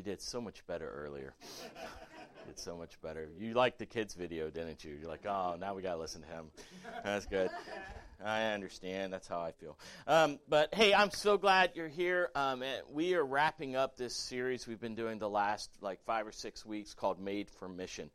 you 0.00 0.04
did 0.04 0.22
so 0.22 0.40
much 0.40 0.66
better 0.66 0.90
earlier. 1.04 1.34
did 2.46 2.58
so 2.58 2.74
much 2.74 2.98
better. 3.02 3.28
You 3.38 3.52
liked 3.52 3.78
the 3.78 3.84
kids' 3.84 4.14
video, 4.14 4.48
didn't 4.48 4.82
you? 4.82 4.96
You're 4.98 5.10
like, 5.10 5.26
oh, 5.26 5.56
now 5.60 5.74
we 5.74 5.82
got 5.82 5.92
to 5.92 6.00
listen 6.00 6.22
to 6.22 6.26
him. 6.26 6.46
That's 7.04 7.26
good. 7.26 7.50
I 8.24 8.44
understand. 8.44 9.12
That's 9.12 9.28
how 9.28 9.40
I 9.40 9.52
feel. 9.52 9.78
Um, 10.06 10.38
but 10.48 10.74
hey, 10.74 10.94
I'm 10.94 11.10
so 11.10 11.36
glad 11.36 11.72
you're 11.74 11.86
here. 11.86 12.30
Um, 12.34 12.64
we 12.90 13.14
are 13.14 13.22
wrapping 13.22 13.76
up 13.76 13.98
this 13.98 14.16
series 14.16 14.66
we've 14.66 14.80
been 14.80 14.94
doing 14.94 15.18
the 15.18 15.28
last 15.28 15.68
like 15.82 16.02
five 16.06 16.26
or 16.26 16.32
six 16.32 16.64
weeks 16.64 16.94
called 16.94 17.20
Made 17.20 17.50
for 17.50 17.68
Mission. 17.68 18.08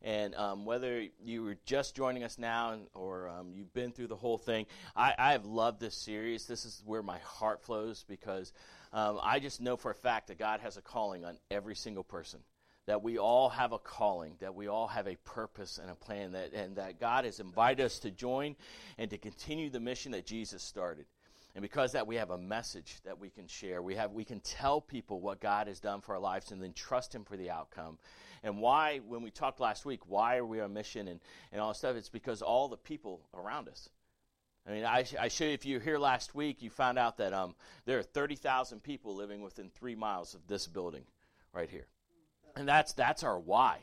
And 0.00 0.36
um, 0.36 0.64
whether 0.64 1.06
you 1.24 1.42
were 1.42 1.56
just 1.64 1.96
joining 1.96 2.22
us 2.22 2.38
now 2.38 2.78
or 2.94 3.28
um, 3.28 3.50
you've 3.52 3.74
been 3.74 3.90
through 3.90 4.08
the 4.08 4.16
whole 4.16 4.38
thing, 4.38 4.66
I, 4.94 5.14
I, 5.18 5.32
have 5.32 5.44
loved 5.44 5.80
this 5.80 5.94
series. 5.94 6.46
This 6.46 6.64
is 6.64 6.82
where 6.84 7.04
my 7.04 7.18
heart 7.18 7.62
flows 7.62 8.04
because 8.08 8.52
um, 8.92 9.18
I 9.22 9.38
just 9.38 9.60
know 9.60 9.76
for 9.76 9.90
a 9.90 9.94
fact 9.94 10.28
that 10.28 10.38
God 10.38 10.60
has 10.60 10.76
a 10.76 10.82
calling 10.82 11.24
on 11.24 11.38
every 11.50 11.74
single 11.74 12.04
person 12.04 12.40
that 12.86 13.02
we 13.02 13.18
all 13.18 13.48
have 13.48 13.72
a 13.72 13.78
calling, 13.78 14.34
that 14.40 14.54
we 14.54 14.66
all 14.66 14.88
have 14.88 15.06
a 15.06 15.16
purpose 15.24 15.78
and 15.78 15.90
a 15.90 15.94
plan, 15.94 16.32
that, 16.32 16.52
and 16.52 16.76
that 16.76 16.98
God 16.98 17.24
has 17.24 17.38
invited 17.38 17.84
us 17.84 18.00
to 18.00 18.10
join 18.10 18.56
and 18.98 19.08
to 19.10 19.18
continue 19.18 19.70
the 19.70 19.80
mission 19.80 20.12
that 20.12 20.26
Jesus 20.26 20.62
started. 20.62 21.06
And 21.54 21.62
because 21.62 21.92
that 21.92 22.06
we 22.06 22.16
have 22.16 22.30
a 22.30 22.38
message 22.38 22.96
that 23.04 23.18
we 23.20 23.28
can 23.28 23.46
share. 23.46 23.82
We 23.82 23.94
have 23.96 24.12
we 24.12 24.24
can 24.24 24.40
tell 24.40 24.80
people 24.80 25.20
what 25.20 25.38
God 25.38 25.68
has 25.68 25.80
done 25.80 26.00
for 26.00 26.14
our 26.14 26.20
lives 26.20 26.50
and 26.50 26.62
then 26.62 26.72
trust 26.72 27.14
him 27.14 27.24
for 27.24 27.36
the 27.36 27.50
outcome. 27.50 27.98
And 28.42 28.58
why 28.58 29.00
when 29.06 29.22
we 29.22 29.30
talked 29.30 29.60
last 29.60 29.84
week, 29.84 30.00
why 30.08 30.38
are 30.38 30.46
we 30.46 30.60
on 30.60 30.72
mission 30.72 31.08
and, 31.08 31.20
and 31.52 31.60
all 31.60 31.74
stuff? 31.74 31.94
It's 31.94 32.08
because 32.08 32.40
all 32.40 32.68
the 32.68 32.78
people 32.78 33.20
around 33.34 33.68
us. 33.68 33.90
I 34.66 34.70
mean, 34.70 34.84
I, 34.84 35.04
I 35.20 35.28
show 35.28 35.44
you, 35.44 35.52
if 35.52 35.64
you 35.64 35.78
were 35.78 35.82
here 35.82 35.98
last 35.98 36.34
week, 36.34 36.62
you 36.62 36.70
found 36.70 36.98
out 36.98 37.16
that 37.16 37.32
um, 37.32 37.54
there 37.84 37.98
are 37.98 38.02
30,000 38.02 38.82
people 38.82 39.14
living 39.14 39.42
within 39.42 39.70
three 39.70 39.96
miles 39.96 40.34
of 40.34 40.46
this 40.46 40.66
building 40.66 41.04
right 41.52 41.68
here 41.68 41.86
and 42.56 42.68
that's 42.68 42.92
that's 42.92 43.22
our 43.22 43.38
why. 43.38 43.78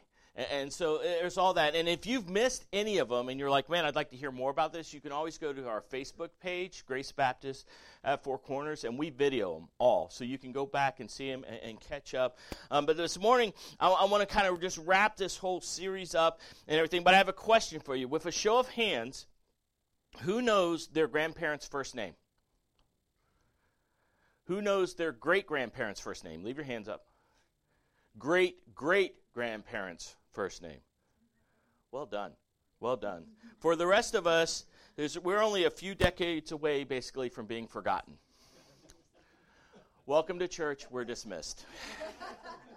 And, 0.51 0.71
so 0.71 0.97
uh, 0.97 1.01
there's 1.01 1.37
all 1.37 1.55
that. 1.55 1.75
And 1.75 1.89
if 1.89 2.05
you've 2.05 2.29
missed 2.29 2.63
any 2.71 2.99
of 2.99 3.09
them 3.09 3.27
and 3.27 3.37
you're 3.37 3.49
like, 3.49 3.69
man, 3.69 3.83
I'd 3.83 3.95
like 3.95 4.11
to 4.11 4.15
hear 4.15 4.31
more 4.31 4.51
about 4.51 4.71
this, 4.71 4.93
you 4.93 5.01
can 5.01 5.11
always 5.11 5.37
go 5.37 5.51
to 5.51 5.67
our 5.67 5.81
Facebook 5.81 6.29
page, 6.41 6.85
Grace 6.85 7.11
Baptist 7.11 7.67
at 8.05 8.23
Four 8.23 8.37
Corners, 8.37 8.85
and 8.85 8.97
we 8.97 9.09
video 9.09 9.55
them 9.55 9.67
all. 9.79 10.09
So 10.09 10.23
you 10.23 10.37
can 10.37 10.53
go 10.53 10.65
back 10.65 11.01
and 11.01 11.11
see 11.11 11.29
them 11.29 11.43
and, 11.45 11.59
and 11.61 11.79
catch 11.81 12.13
up. 12.13 12.37
Um, 12.71 12.85
but 12.85 12.95
this 12.95 13.19
morning, 13.19 13.51
I, 13.81 13.89
I 13.89 14.05
want 14.05 14.25
to 14.25 14.33
kind 14.33 14.47
of 14.47 14.61
just 14.61 14.77
wrap 14.77 15.17
this 15.17 15.35
whole 15.35 15.59
series 15.59 16.15
up 16.15 16.39
and 16.69 16.77
everything. 16.77 17.03
But 17.03 17.15
I 17.15 17.17
have 17.17 17.27
a 17.27 17.33
question 17.33 17.81
for 17.81 17.95
you. 17.95 18.07
With 18.07 18.25
a 18.25 18.31
show 18.31 18.59
of 18.59 18.69
hands, 18.69 19.25
who 20.21 20.41
knows 20.41 20.87
their 20.87 21.07
grandparents' 21.07 21.67
first 21.67 21.95
name? 21.95 22.13
Who 24.45 24.61
knows 24.61 24.95
their 24.95 25.11
great 25.11 25.45
grandparents' 25.45 26.01
first 26.01 26.23
name? 26.23 26.43
Leave 26.43 26.57
your 26.57 26.65
hands 26.65 26.89
up 26.89 27.05
great 28.17 28.75
great 28.75 29.15
grandparents' 29.33 30.15
first 30.31 30.61
name. 30.61 30.81
Well 31.91 32.05
done. 32.05 32.33
Well 32.79 32.97
done. 32.97 33.25
For 33.59 33.75
the 33.75 33.87
rest 33.87 34.15
of 34.15 34.27
us, 34.27 34.65
we're 35.23 35.41
only 35.41 35.65
a 35.65 35.69
few 35.69 35.95
decades 35.95 36.51
away, 36.51 36.83
basically, 36.83 37.29
from 37.29 37.45
being 37.45 37.67
forgotten. 37.67 38.13
Welcome 40.05 40.39
to 40.39 40.47
church. 40.47 40.85
We're 40.89 41.05
dismissed. 41.05 41.65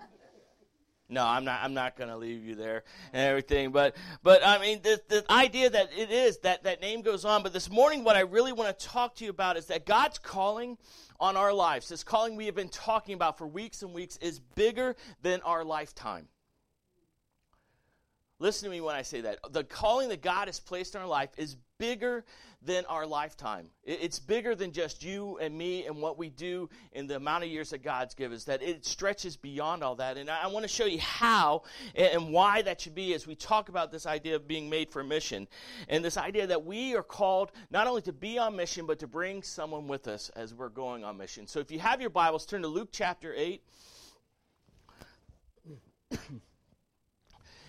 No, 1.12 1.26
I'm 1.26 1.44
not. 1.44 1.60
I'm 1.62 1.74
not 1.74 1.96
going 1.96 2.08
to 2.08 2.16
leave 2.16 2.42
you 2.42 2.54
there 2.54 2.84
and 3.12 3.22
everything. 3.28 3.70
But, 3.70 3.94
but 4.22 4.44
I 4.44 4.58
mean, 4.58 4.80
the, 4.82 5.00
the 5.08 5.24
idea 5.30 5.68
that 5.68 5.90
it 5.96 6.10
is 6.10 6.38
that 6.38 6.64
that 6.64 6.80
name 6.80 7.02
goes 7.02 7.26
on. 7.26 7.42
But 7.42 7.52
this 7.52 7.70
morning, 7.70 8.02
what 8.02 8.16
I 8.16 8.20
really 8.20 8.52
want 8.52 8.76
to 8.76 8.86
talk 8.86 9.16
to 9.16 9.24
you 9.24 9.30
about 9.30 9.58
is 9.58 9.66
that 9.66 9.84
God's 9.84 10.18
calling 10.18 10.78
on 11.20 11.36
our 11.36 11.52
lives, 11.52 11.90
this 11.90 12.02
calling 12.02 12.34
we 12.34 12.46
have 12.46 12.54
been 12.54 12.70
talking 12.70 13.14
about 13.14 13.36
for 13.36 13.46
weeks 13.46 13.82
and 13.82 13.92
weeks, 13.92 14.16
is 14.16 14.40
bigger 14.40 14.96
than 15.20 15.42
our 15.42 15.64
lifetime. 15.64 16.28
Listen 18.38 18.70
to 18.70 18.74
me 18.74 18.80
when 18.80 18.96
I 18.96 19.02
say 19.02 19.20
that. 19.20 19.38
The 19.50 19.64
calling 19.64 20.08
that 20.08 20.22
God 20.22 20.48
has 20.48 20.58
placed 20.58 20.94
in 20.94 21.00
our 21.02 21.06
life 21.06 21.28
is 21.36 21.56
bigger 21.82 22.24
than 22.64 22.84
our 22.86 23.04
lifetime. 23.04 23.66
It's 23.82 24.20
bigger 24.20 24.54
than 24.54 24.70
just 24.70 25.02
you 25.02 25.36
and 25.38 25.58
me 25.58 25.84
and 25.84 25.96
what 25.96 26.16
we 26.16 26.30
do 26.30 26.70
in 26.92 27.08
the 27.08 27.16
amount 27.16 27.42
of 27.42 27.50
years 27.50 27.70
that 27.70 27.82
God's 27.82 28.14
given 28.14 28.36
us, 28.36 28.44
that 28.44 28.62
it 28.62 28.86
stretches 28.86 29.36
beyond 29.36 29.82
all 29.82 29.96
that. 29.96 30.16
And 30.16 30.30
I 30.30 30.46
want 30.46 30.62
to 30.62 30.68
show 30.68 30.84
you 30.84 31.00
how 31.00 31.64
and 31.96 32.32
why 32.32 32.62
that 32.62 32.80
should 32.80 32.94
be 32.94 33.14
as 33.14 33.26
we 33.26 33.34
talk 33.34 33.68
about 33.68 33.90
this 33.90 34.06
idea 34.06 34.36
of 34.36 34.46
being 34.46 34.70
made 34.70 34.92
for 34.92 35.02
mission 35.02 35.48
and 35.88 36.04
this 36.04 36.16
idea 36.16 36.46
that 36.46 36.64
we 36.64 36.94
are 36.94 37.02
called 37.02 37.50
not 37.72 37.88
only 37.88 38.02
to 38.02 38.12
be 38.12 38.38
on 38.38 38.54
mission, 38.54 38.86
but 38.86 39.00
to 39.00 39.08
bring 39.08 39.42
someone 39.42 39.88
with 39.88 40.06
us 40.06 40.30
as 40.36 40.54
we're 40.54 40.68
going 40.68 41.02
on 41.02 41.16
mission. 41.16 41.48
So 41.48 41.58
if 41.58 41.72
you 41.72 41.80
have 41.80 42.00
your 42.00 42.10
Bibles, 42.10 42.46
turn 42.46 42.62
to 42.62 42.68
Luke 42.68 42.90
chapter 42.92 43.34
8. 43.36 43.60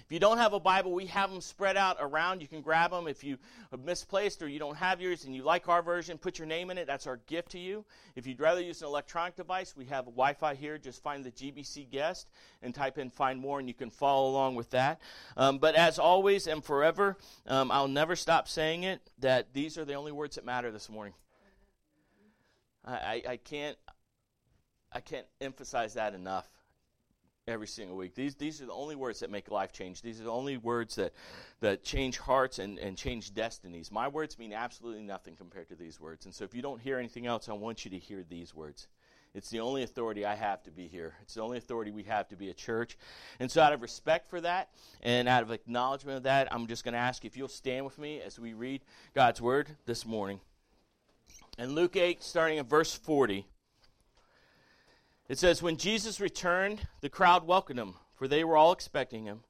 If 0.06 0.12
you 0.12 0.20
don't 0.20 0.38
have 0.38 0.54
a 0.54 0.60
Bible, 0.60 0.94
we 0.94 1.06
have 1.08 1.32
them 1.32 1.42
spread 1.42 1.78
out 1.78 1.98
around. 2.00 2.42
You 2.42 2.48
can 2.48 2.62
grab 2.62 2.92
them. 2.92 3.08
If 3.08 3.24
you 3.24 3.38
misplaced 3.84 4.42
or 4.42 4.48
you 4.48 4.60
don't 4.60 4.76
have 4.76 5.00
yours 5.00 5.26
and 5.26 5.36
you 5.36 5.44
like 5.44 5.70
our 5.70 5.82
version, 5.82 6.18
put 6.18 6.38
your 6.38 6.48
name 6.48 6.70
in 6.70 6.78
it. 6.78 6.88
That's 6.88 7.08
our 7.08 7.18
gift 7.28 7.52
to 7.52 7.60
you. 7.60 7.86
If 8.16 8.28
you'd 8.28 8.40
rather 8.40 8.62
use 8.62 8.82
an 8.82 8.88
electronic 8.88 9.36
device, 9.36 9.76
we 9.76 9.86
have 9.86 10.06
Wi 10.06 10.34
Fi 10.34 10.56
here. 10.56 10.78
Just 10.78 11.02
find 11.02 11.24
the 11.24 11.32
GBC 11.32 11.90
guest 11.90 12.30
and 12.62 12.76
type 12.76 12.98
in 12.98 13.10
find 13.10 13.40
more, 13.40 13.60
and 13.60 13.68
you 13.68 13.74
can 13.74 13.90
follow 13.90 14.30
along 14.30 14.56
with 14.56 14.70
that. 14.72 15.00
Um, 15.38 15.58
but 15.58 15.76
as 15.76 16.00
always 16.00 16.48
and 16.48 16.64
forever, 16.64 17.18
um, 17.48 17.72
I'll 17.72 17.88
never 17.88 18.16
stop 18.16 18.48
saying 18.48 18.84
it 18.84 19.02
that 19.20 19.54
these 19.54 19.78
are 19.78 19.86
the 19.86 19.94
only 19.94 20.12
words 20.12 20.36
that 20.36 20.46
matter 20.46 20.72
this 20.72 20.90
morning. 20.90 21.14
I, 22.86 23.22
I 23.28 23.38
can't 23.38 23.78
I 24.92 25.00
can't 25.00 25.26
emphasize 25.42 25.94
that 25.94 26.14
enough 26.14 26.50
every 27.48 27.68
single 27.68 27.98
week. 27.98 28.16
These, 28.16 28.36
these 28.36 28.62
are 28.62 28.66
the 28.66 28.74
only 28.74 28.96
words 28.96 29.20
that 29.20 29.30
make 29.30 29.52
life 29.52 29.74
change. 29.74 30.02
These 30.02 30.22
are 30.22 30.26
the 30.26 30.32
only 30.32 30.58
words 30.58 30.96
that, 30.96 31.14
that 31.60 31.84
change 31.84 32.18
hearts 32.18 32.60
and, 32.60 32.80
and 32.80 32.98
change 32.98 33.34
destinies. 33.34 33.92
My 33.92 34.08
words 34.08 34.40
mean 34.40 34.54
absolutely 34.54 35.04
nothing 35.04 35.36
compared 35.36 35.68
to 35.70 35.76
these 35.76 36.00
words. 36.00 36.26
And 36.26 36.34
so 36.34 36.46
if 36.46 36.56
you 36.56 36.62
don't 36.62 36.80
hear 36.80 36.98
anything 36.98 37.26
else, 37.28 37.50
I 37.50 37.54
want 37.54 37.84
you 37.84 37.92
to 37.92 38.00
hear 38.00 38.24
these 38.28 38.56
words. 38.56 38.88
It's 39.36 39.50
the 39.50 39.60
only 39.62 39.84
authority 39.84 40.26
I 40.26 40.36
have 40.36 40.62
to 40.64 40.72
be 40.72 40.88
here. 40.88 41.16
It's 41.24 41.34
the 41.34 41.42
only 41.42 41.58
authority 41.58 41.92
we 41.92 42.04
have 42.04 42.30
to 42.30 42.36
be 42.36 42.50
a 42.50 42.54
church. 42.54 42.98
And 43.40 43.50
so, 43.50 43.64
out 43.64 43.74
of 43.74 43.82
respect 43.82 44.30
for 44.30 44.40
that 44.42 44.70
and 45.02 45.28
out 45.28 45.42
of 45.42 45.50
acknowledgement 45.50 46.18
of 46.18 46.24
that, 46.24 46.54
I'm 46.54 46.68
just 46.68 46.84
going 46.84 46.94
to 46.94 47.00
ask 47.00 47.26
if 47.26 47.36
you'll 47.36 47.48
stand 47.48 47.84
with 47.84 47.98
me 47.98 48.22
as 48.22 48.40
we 48.40 48.54
read 48.54 48.84
God's 49.16 49.42
word 49.42 49.70
this 49.88 50.06
morning. 50.06 50.40
In 51.58 51.74
Luke 51.74 51.96
8, 51.96 52.22
starting 52.22 52.60
at 52.60 52.68
verse 52.68 52.94
40, 52.94 53.48
it 55.30 55.38
says, 55.38 55.62
When 55.62 55.78
Jesus 55.78 56.20
returned, 56.20 56.88
the 57.02 57.10
crowd 57.10 57.48
welcomed 57.48 57.80
him, 57.80 57.96
for 58.16 58.28
they 58.28 58.44
were 58.44 58.58
all 58.58 58.72
expecting 58.72 59.26
him. 59.26 59.42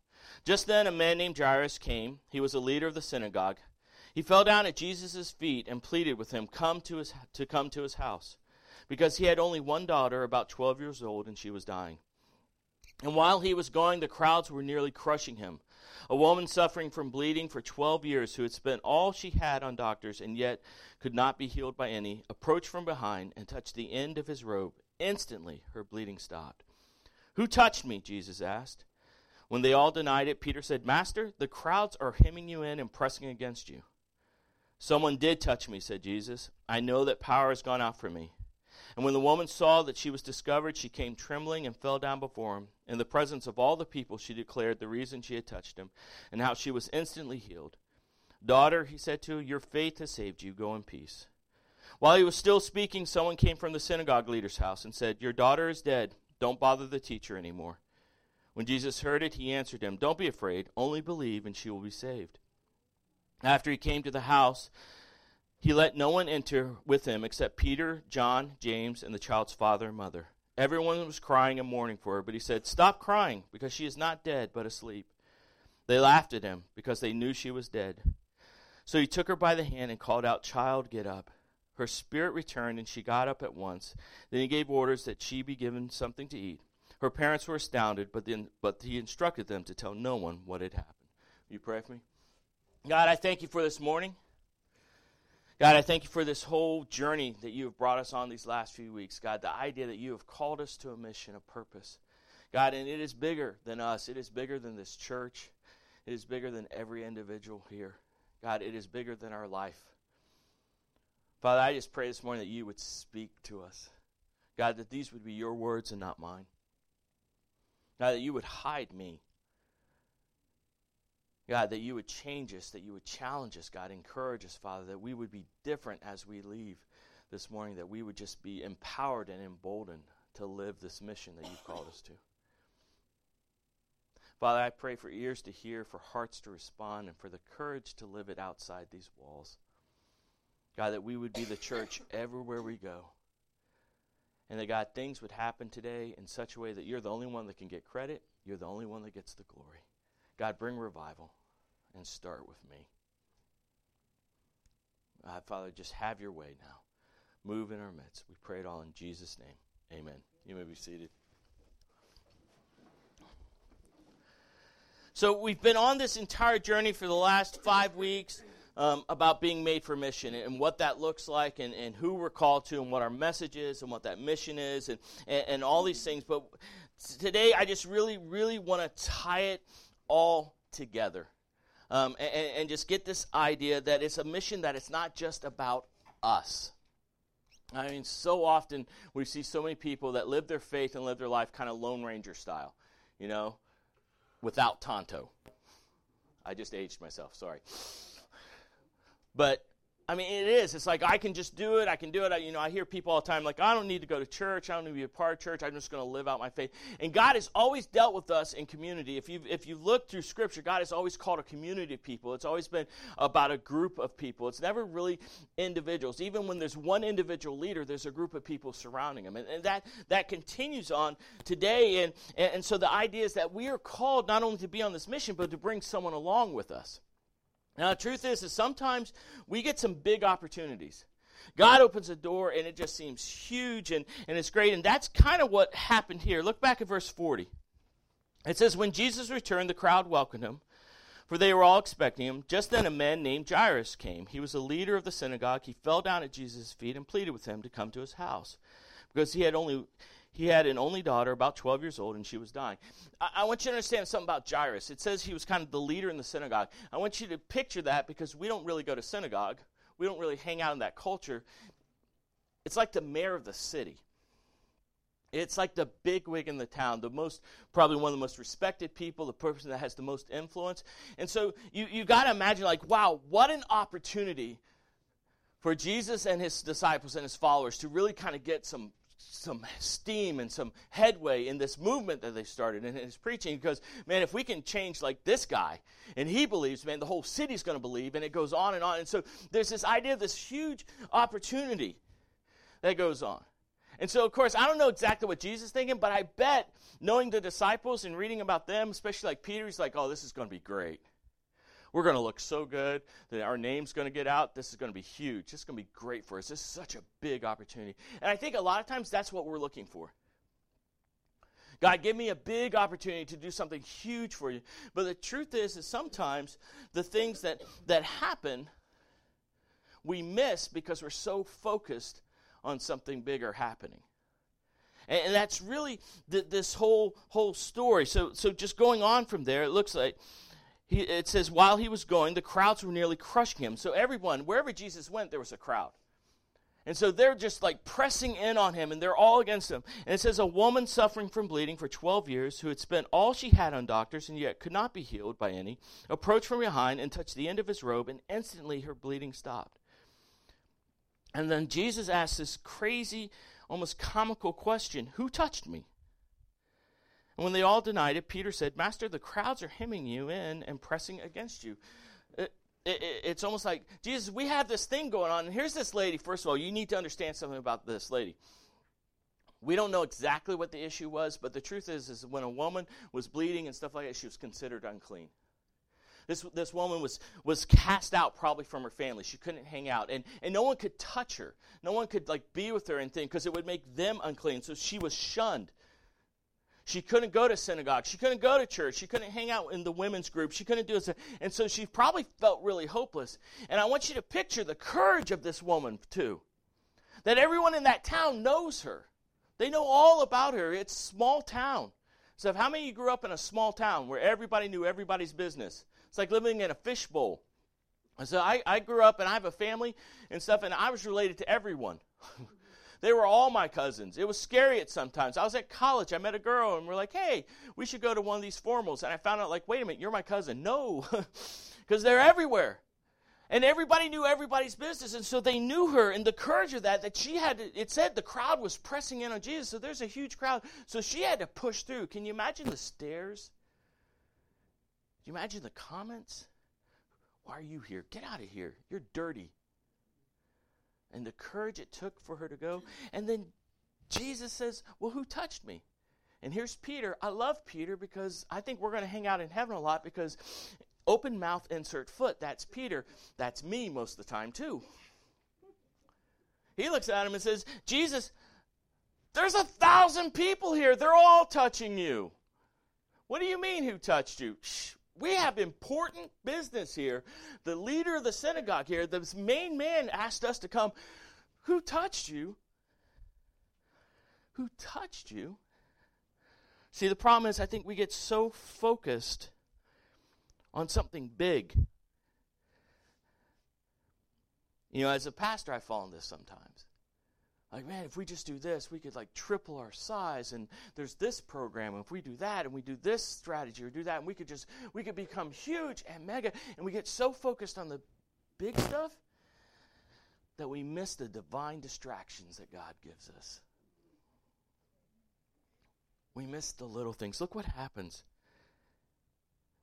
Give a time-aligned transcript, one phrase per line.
[0.46, 2.20] Just then, a man named Jairus came.
[2.30, 3.58] He was a leader of the synagogue.
[4.14, 7.70] He fell down at Jesus' feet and pleaded with him come to, his, to come
[7.72, 8.38] to his house,
[8.88, 11.98] because he had only one daughter, about 12 years old, and she was dying.
[13.02, 15.60] And while he was going, the crowds were nearly crushing him.
[16.10, 19.76] A woman suffering from bleeding for 12 years, who had spent all she had on
[19.76, 20.62] doctors and yet
[21.00, 24.44] could not be healed by any, approached from behind and touched the end of his
[24.44, 26.64] robe Instantly, her bleeding stopped.
[27.36, 28.00] Who touched me?
[28.00, 28.86] Jesus asked.
[29.50, 32.91] When they all denied it, Peter said, Master, the crowds are hemming you in and
[32.91, 33.84] pressing against you.
[34.80, 36.52] Someone did touch me, said Jesus.
[36.69, 38.31] I know that power has gone out from me.
[38.96, 42.22] And when the woman saw that she was discovered, she came trembling and fell down
[42.22, 42.69] before him.
[42.88, 45.89] In the presence of all the people, she declared the reason she had touched him
[46.31, 47.75] and how she was instantly healed.
[48.45, 50.54] Daughter, he said to her, your faith has saved you.
[50.54, 51.28] Go in peace.
[52.04, 55.32] While he was still speaking, someone came from the synagogue leader's house and said, Your
[55.32, 56.16] daughter is dead.
[56.38, 57.80] Don't bother the teacher anymore.
[58.56, 61.80] When Jesus heard it, he answered him, Don't be afraid, only believe, and she will
[61.80, 62.40] be saved.
[63.42, 64.70] After he came to the house,
[65.62, 69.88] he let no one enter with him except Peter, John, James, and the child's father
[69.88, 70.28] and mother.
[70.58, 73.96] Everyone was crying and mourning for her, but he said, Stop crying, because she is
[73.96, 75.06] not dead, but asleep.
[75.88, 78.02] They laughed at him, because they knew she was dead.
[78.84, 81.32] So he took her by the hand and called out, Child, get up.
[81.75, 83.96] Her spirit returned, and she got up at once.
[84.30, 86.62] Then he gave orders that she be given something to eat.
[87.02, 90.62] Her parents were astounded, but, then, but he instructed them to tell no one what
[90.62, 90.96] had happened.
[91.50, 92.00] Will you pray for me?
[92.88, 94.16] God, I thank you for this morning.
[95.60, 98.46] God, I thank you for this whole journey that you have brought us on these
[98.46, 99.19] last few weeks.
[99.19, 102.00] God, the idea that you have called us to a mission, a purpose.
[102.52, 104.10] God, and it is bigger than us.
[104.10, 105.52] It is bigger than this church.
[106.06, 107.96] It is bigger than every individual here.
[108.44, 109.93] God, it is bigger than our life.
[111.44, 113.90] Father, I just pray this morning that you would speak to us.
[114.57, 116.45] God, that these would be your words and not mine.
[118.00, 119.19] God, that you would hide me.
[121.50, 124.86] God, that you would change us, that you would challenge us, God, encourage us, Father,
[124.86, 126.78] that we would be different as we leave
[127.30, 130.04] this morning, that we would just be empowered and emboldened
[130.36, 132.13] to live this mission that you've called us to.
[134.40, 137.95] Father, I pray for ears to hear, for hearts to respond, and for the courage
[137.95, 139.57] to live it outside these walls.
[140.75, 143.06] God, that we would be the church everywhere we go.
[144.50, 147.28] And that, God, things would happen today in such a way that you're the only
[147.28, 149.80] one that can get credit, you're the only one that gets the glory.
[150.38, 151.34] God, bring revival
[151.96, 152.88] and start with me.
[155.25, 156.81] Uh, Father, just have your way now.
[157.46, 158.26] Move in our midst.
[158.28, 160.00] We pray it all in Jesus' name.
[160.00, 160.16] Amen.
[160.46, 161.10] You may be seated.
[165.14, 168.42] So, we've been on this entire journey for the last five weeks
[168.75, 172.30] um, about being made for mission and what that looks like and, and who we're
[172.30, 175.64] called to and what our message is and what that mission is and, and, and
[175.64, 176.24] all these things.
[176.24, 176.44] But
[177.20, 179.62] today, I just really, really want to tie it
[180.08, 181.28] all together.
[181.92, 185.46] Um, and, and just get this idea that it's a mission that it's not just
[185.46, 185.86] about
[186.24, 186.72] us.
[187.76, 191.18] I mean, so often we see so many people that live their faith and live
[191.18, 192.74] their life kind of Lone Ranger style,
[193.19, 193.58] you know,
[194.42, 195.30] without Tonto.
[196.46, 197.60] I just aged myself, sorry.
[199.35, 199.65] But
[200.06, 200.75] I mean, it is.
[200.75, 201.88] It's like I can just do it.
[201.88, 202.33] I can do it.
[202.33, 204.19] I, you know, I hear people all the time like, I don't need to go
[204.19, 204.69] to church.
[204.69, 205.63] I don't need to be a part of church.
[205.63, 206.71] I'm just going to live out my faith.
[207.00, 209.15] And God has always dealt with us in community.
[209.15, 212.33] If you if you look through Scripture, God has always called a community of people.
[212.33, 212.85] It's always been
[213.18, 214.50] about a group of people.
[214.50, 215.19] It's never really
[215.57, 216.19] individuals.
[216.19, 219.63] Even when there's one individual leader, there's a group of people surrounding him, and, and
[219.63, 221.15] that that continues on
[221.45, 222.03] today.
[222.03, 224.81] And, and and so the idea is that we are called not only to be
[224.81, 227.00] on this mission, but to bring someone along with us.
[227.78, 229.14] Now, the truth is, is sometimes
[229.48, 231.06] we get some big opportunities.
[231.58, 234.74] God opens a door and it just seems huge and, and it's great.
[234.74, 236.42] And that's kind of what happened here.
[236.42, 237.50] Look back at verse 40.
[238.46, 240.62] It says, When Jesus returned, the crowd welcomed him,
[241.28, 242.44] for they were all expecting him.
[242.48, 244.28] Just then a man named Jairus came.
[244.28, 245.62] He was a leader of the synagogue.
[245.64, 248.58] He fell down at Jesus' feet and pleaded with him to come to his house
[249.14, 249.86] because he had only
[250.33, 252.77] he had an only daughter, about 12 years old, and she was dying.
[253.21, 254.89] I, I, want you to understand something about Jairus.
[254.89, 256.69] It says he was kind of the leader in the synagogue.
[256.91, 259.57] I want you to picture that because we don't really go to synagogue,
[260.00, 261.44] we don't really hang out in that culture.
[262.65, 264.00] It's like the mayor of the city.
[265.31, 267.41] It's like the big wig in the town, the most,
[267.71, 270.83] probably one of the most respected people, the person that has the most influence.
[271.18, 274.59] And so you, you got to imagine, like, wow, what an opportunity
[275.59, 279.65] for Jesus and his disciples and his followers to really kind of get some some
[279.80, 284.21] steam and some headway in this movement that they started in his preaching because man
[284.21, 285.80] if we can change like this guy
[286.15, 288.83] and he believes man the whole city's going to believe and it goes on and
[288.83, 289.00] on.
[289.00, 291.98] And so there's this idea of this huge opportunity
[292.81, 293.44] that goes on.
[294.00, 296.69] And so of course i don't know exactly what jesus is thinking but i bet
[297.00, 300.31] knowing the disciples and reading about them especially like peter he's like oh this is
[300.31, 300.99] going to be great
[301.94, 304.56] we're going to look so good that our name's going to get out.
[304.56, 305.52] This is going to be huge.
[305.52, 306.47] This is going to be great for us.
[306.50, 307.95] This is such a big opportunity.
[308.21, 310.12] And I think a lot of times that's what we're looking for.
[311.80, 314.62] God, give me a big opportunity to do something huge for you.
[314.95, 316.57] But the truth is, is sometimes
[316.94, 318.69] the things that, that happen,
[320.04, 322.21] we miss because we're so focused
[322.64, 324.00] on something bigger happening.
[325.07, 328.06] And, and that's really the, this whole whole story.
[328.06, 330.16] So, so just going on from there, it looks like
[330.94, 333.78] he, it says, while he was going, the crowds were nearly crushing him.
[333.78, 335.92] So everyone, wherever Jesus went, there was a crowd.
[336.85, 339.83] And so they're just like pressing in on him and they're all against him.
[340.06, 343.33] And it says, a woman suffering from bleeding for 12 years, who had spent all
[343.33, 347.00] she had on doctors and yet could not be healed by any, approached from behind
[347.00, 349.80] and touched the end of his robe, and instantly her bleeding stopped.
[351.33, 353.31] And then Jesus asked this crazy,
[353.69, 355.85] almost comical question Who touched me?
[357.37, 360.63] And when they all denied it, Peter said, Master, the crowds are hemming you in
[360.63, 361.78] and pressing against you.
[362.37, 362.54] It,
[362.85, 365.45] it, it's almost like, Jesus, we have this thing going on.
[365.45, 366.18] And here's this lady.
[366.18, 368.35] First of all, you need to understand something about this lady.
[369.61, 372.49] We don't know exactly what the issue was, but the truth is, is when a
[372.49, 375.30] woman was bleeding and stuff like that, she was considered unclean.
[376.28, 379.23] This, this woman was, was cast out probably from her family.
[379.23, 380.09] She couldn't hang out.
[380.09, 381.56] And, and no one could touch her.
[381.81, 384.61] No one could like be with her and thing because it would make them unclean.
[384.61, 385.71] So she was shunned
[386.85, 388.06] She couldn't go to synagogue.
[388.06, 388.95] She couldn't go to church.
[388.95, 390.52] She couldn't hang out in the women's group.
[390.52, 391.18] She couldn't do it.
[391.40, 393.37] And so she probably felt really hopeless.
[393.69, 396.42] And I want you to picture the courage of this woman, too.
[397.23, 399.07] That everyone in that town knows her.
[399.59, 400.73] They know all about her.
[400.73, 401.92] It's small town.
[402.35, 405.31] So, how many of you grew up in a small town where everybody knew everybody's
[405.31, 405.85] business?
[406.09, 407.42] It's like living in a fishbowl.
[408.25, 409.95] So, I, I grew up and I have a family
[410.30, 411.99] and stuff, and I was related to everyone.
[413.04, 414.18] They were all my cousins.
[414.18, 415.36] It was scary at sometimes.
[415.36, 416.14] I was at college.
[416.14, 417.45] I met a girl, and we're like, hey,
[417.76, 419.04] we should go to one of these formals.
[419.04, 420.64] And I found out, like, wait a minute, you're my cousin.
[420.64, 421.06] No,
[421.86, 422.80] because they're everywhere.
[423.50, 425.16] And everybody knew everybody's business.
[425.16, 427.92] And so they knew her, and the courage of that, that she had, to, it
[427.92, 429.68] said the crowd was pressing in on Jesus.
[429.68, 430.62] So there's a huge crowd.
[430.86, 432.07] So she had to push through.
[432.07, 433.52] Can you imagine the stares?
[435.26, 436.45] Can you imagine the comments?
[437.44, 438.06] Why are you here?
[438.12, 438.76] Get out of here.
[438.90, 439.52] You're dirty
[441.14, 442.84] and the courage it took for her to go.
[443.12, 443.46] And then
[444.10, 445.82] Jesus says, Well, who touched me?
[446.42, 447.16] And here's Peter.
[447.22, 450.04] I love Peter because I think we're going to hang out in heaven a lot
[450.04, 450.38] because
[451.08, 452.40] open mouth, insert foot.
[452.40, 453.06] That's Peter.
[453.38, 454.82] That's me most of the time, too.
[456.76, 458.32] He looks at him and says, Jesus,
[459.34, 460.96] there's a thousand people here.
[460.96, 462.32] They're all touching you.
[463.28, 464.58] What do you mean, who touched you?
[464.62, 467.24] Shh, we have important business here.
[467.64, 470.92] The leader of the synagogue here, the main man asked us to come.
[471.62, 472.56] Who touched you?
[474.54, 475.58] Who touched you?
[476.92, 479.50] See, the problem is, I think we get so focused
[480.74, 481.74] on something big.
[484.92, 486.86] You know, as a pastor, I fall in this sometimes
[487.73, 491.15] like man if we just do this we could like triple our size and there's
[491.15, 494.27] this program if we do that and we do this strategy or do that and
[494.27, 497.89] we could just we could become huge and mega and we get so focused on
[497.89, 497.99] the
[498.59, 499.11] big stuff
[500.57, 503.59] that we miss the divine distractions that god gives us.
[506.35, 507.39] We miss the little things.
[507.39, 508.23] Look what happens.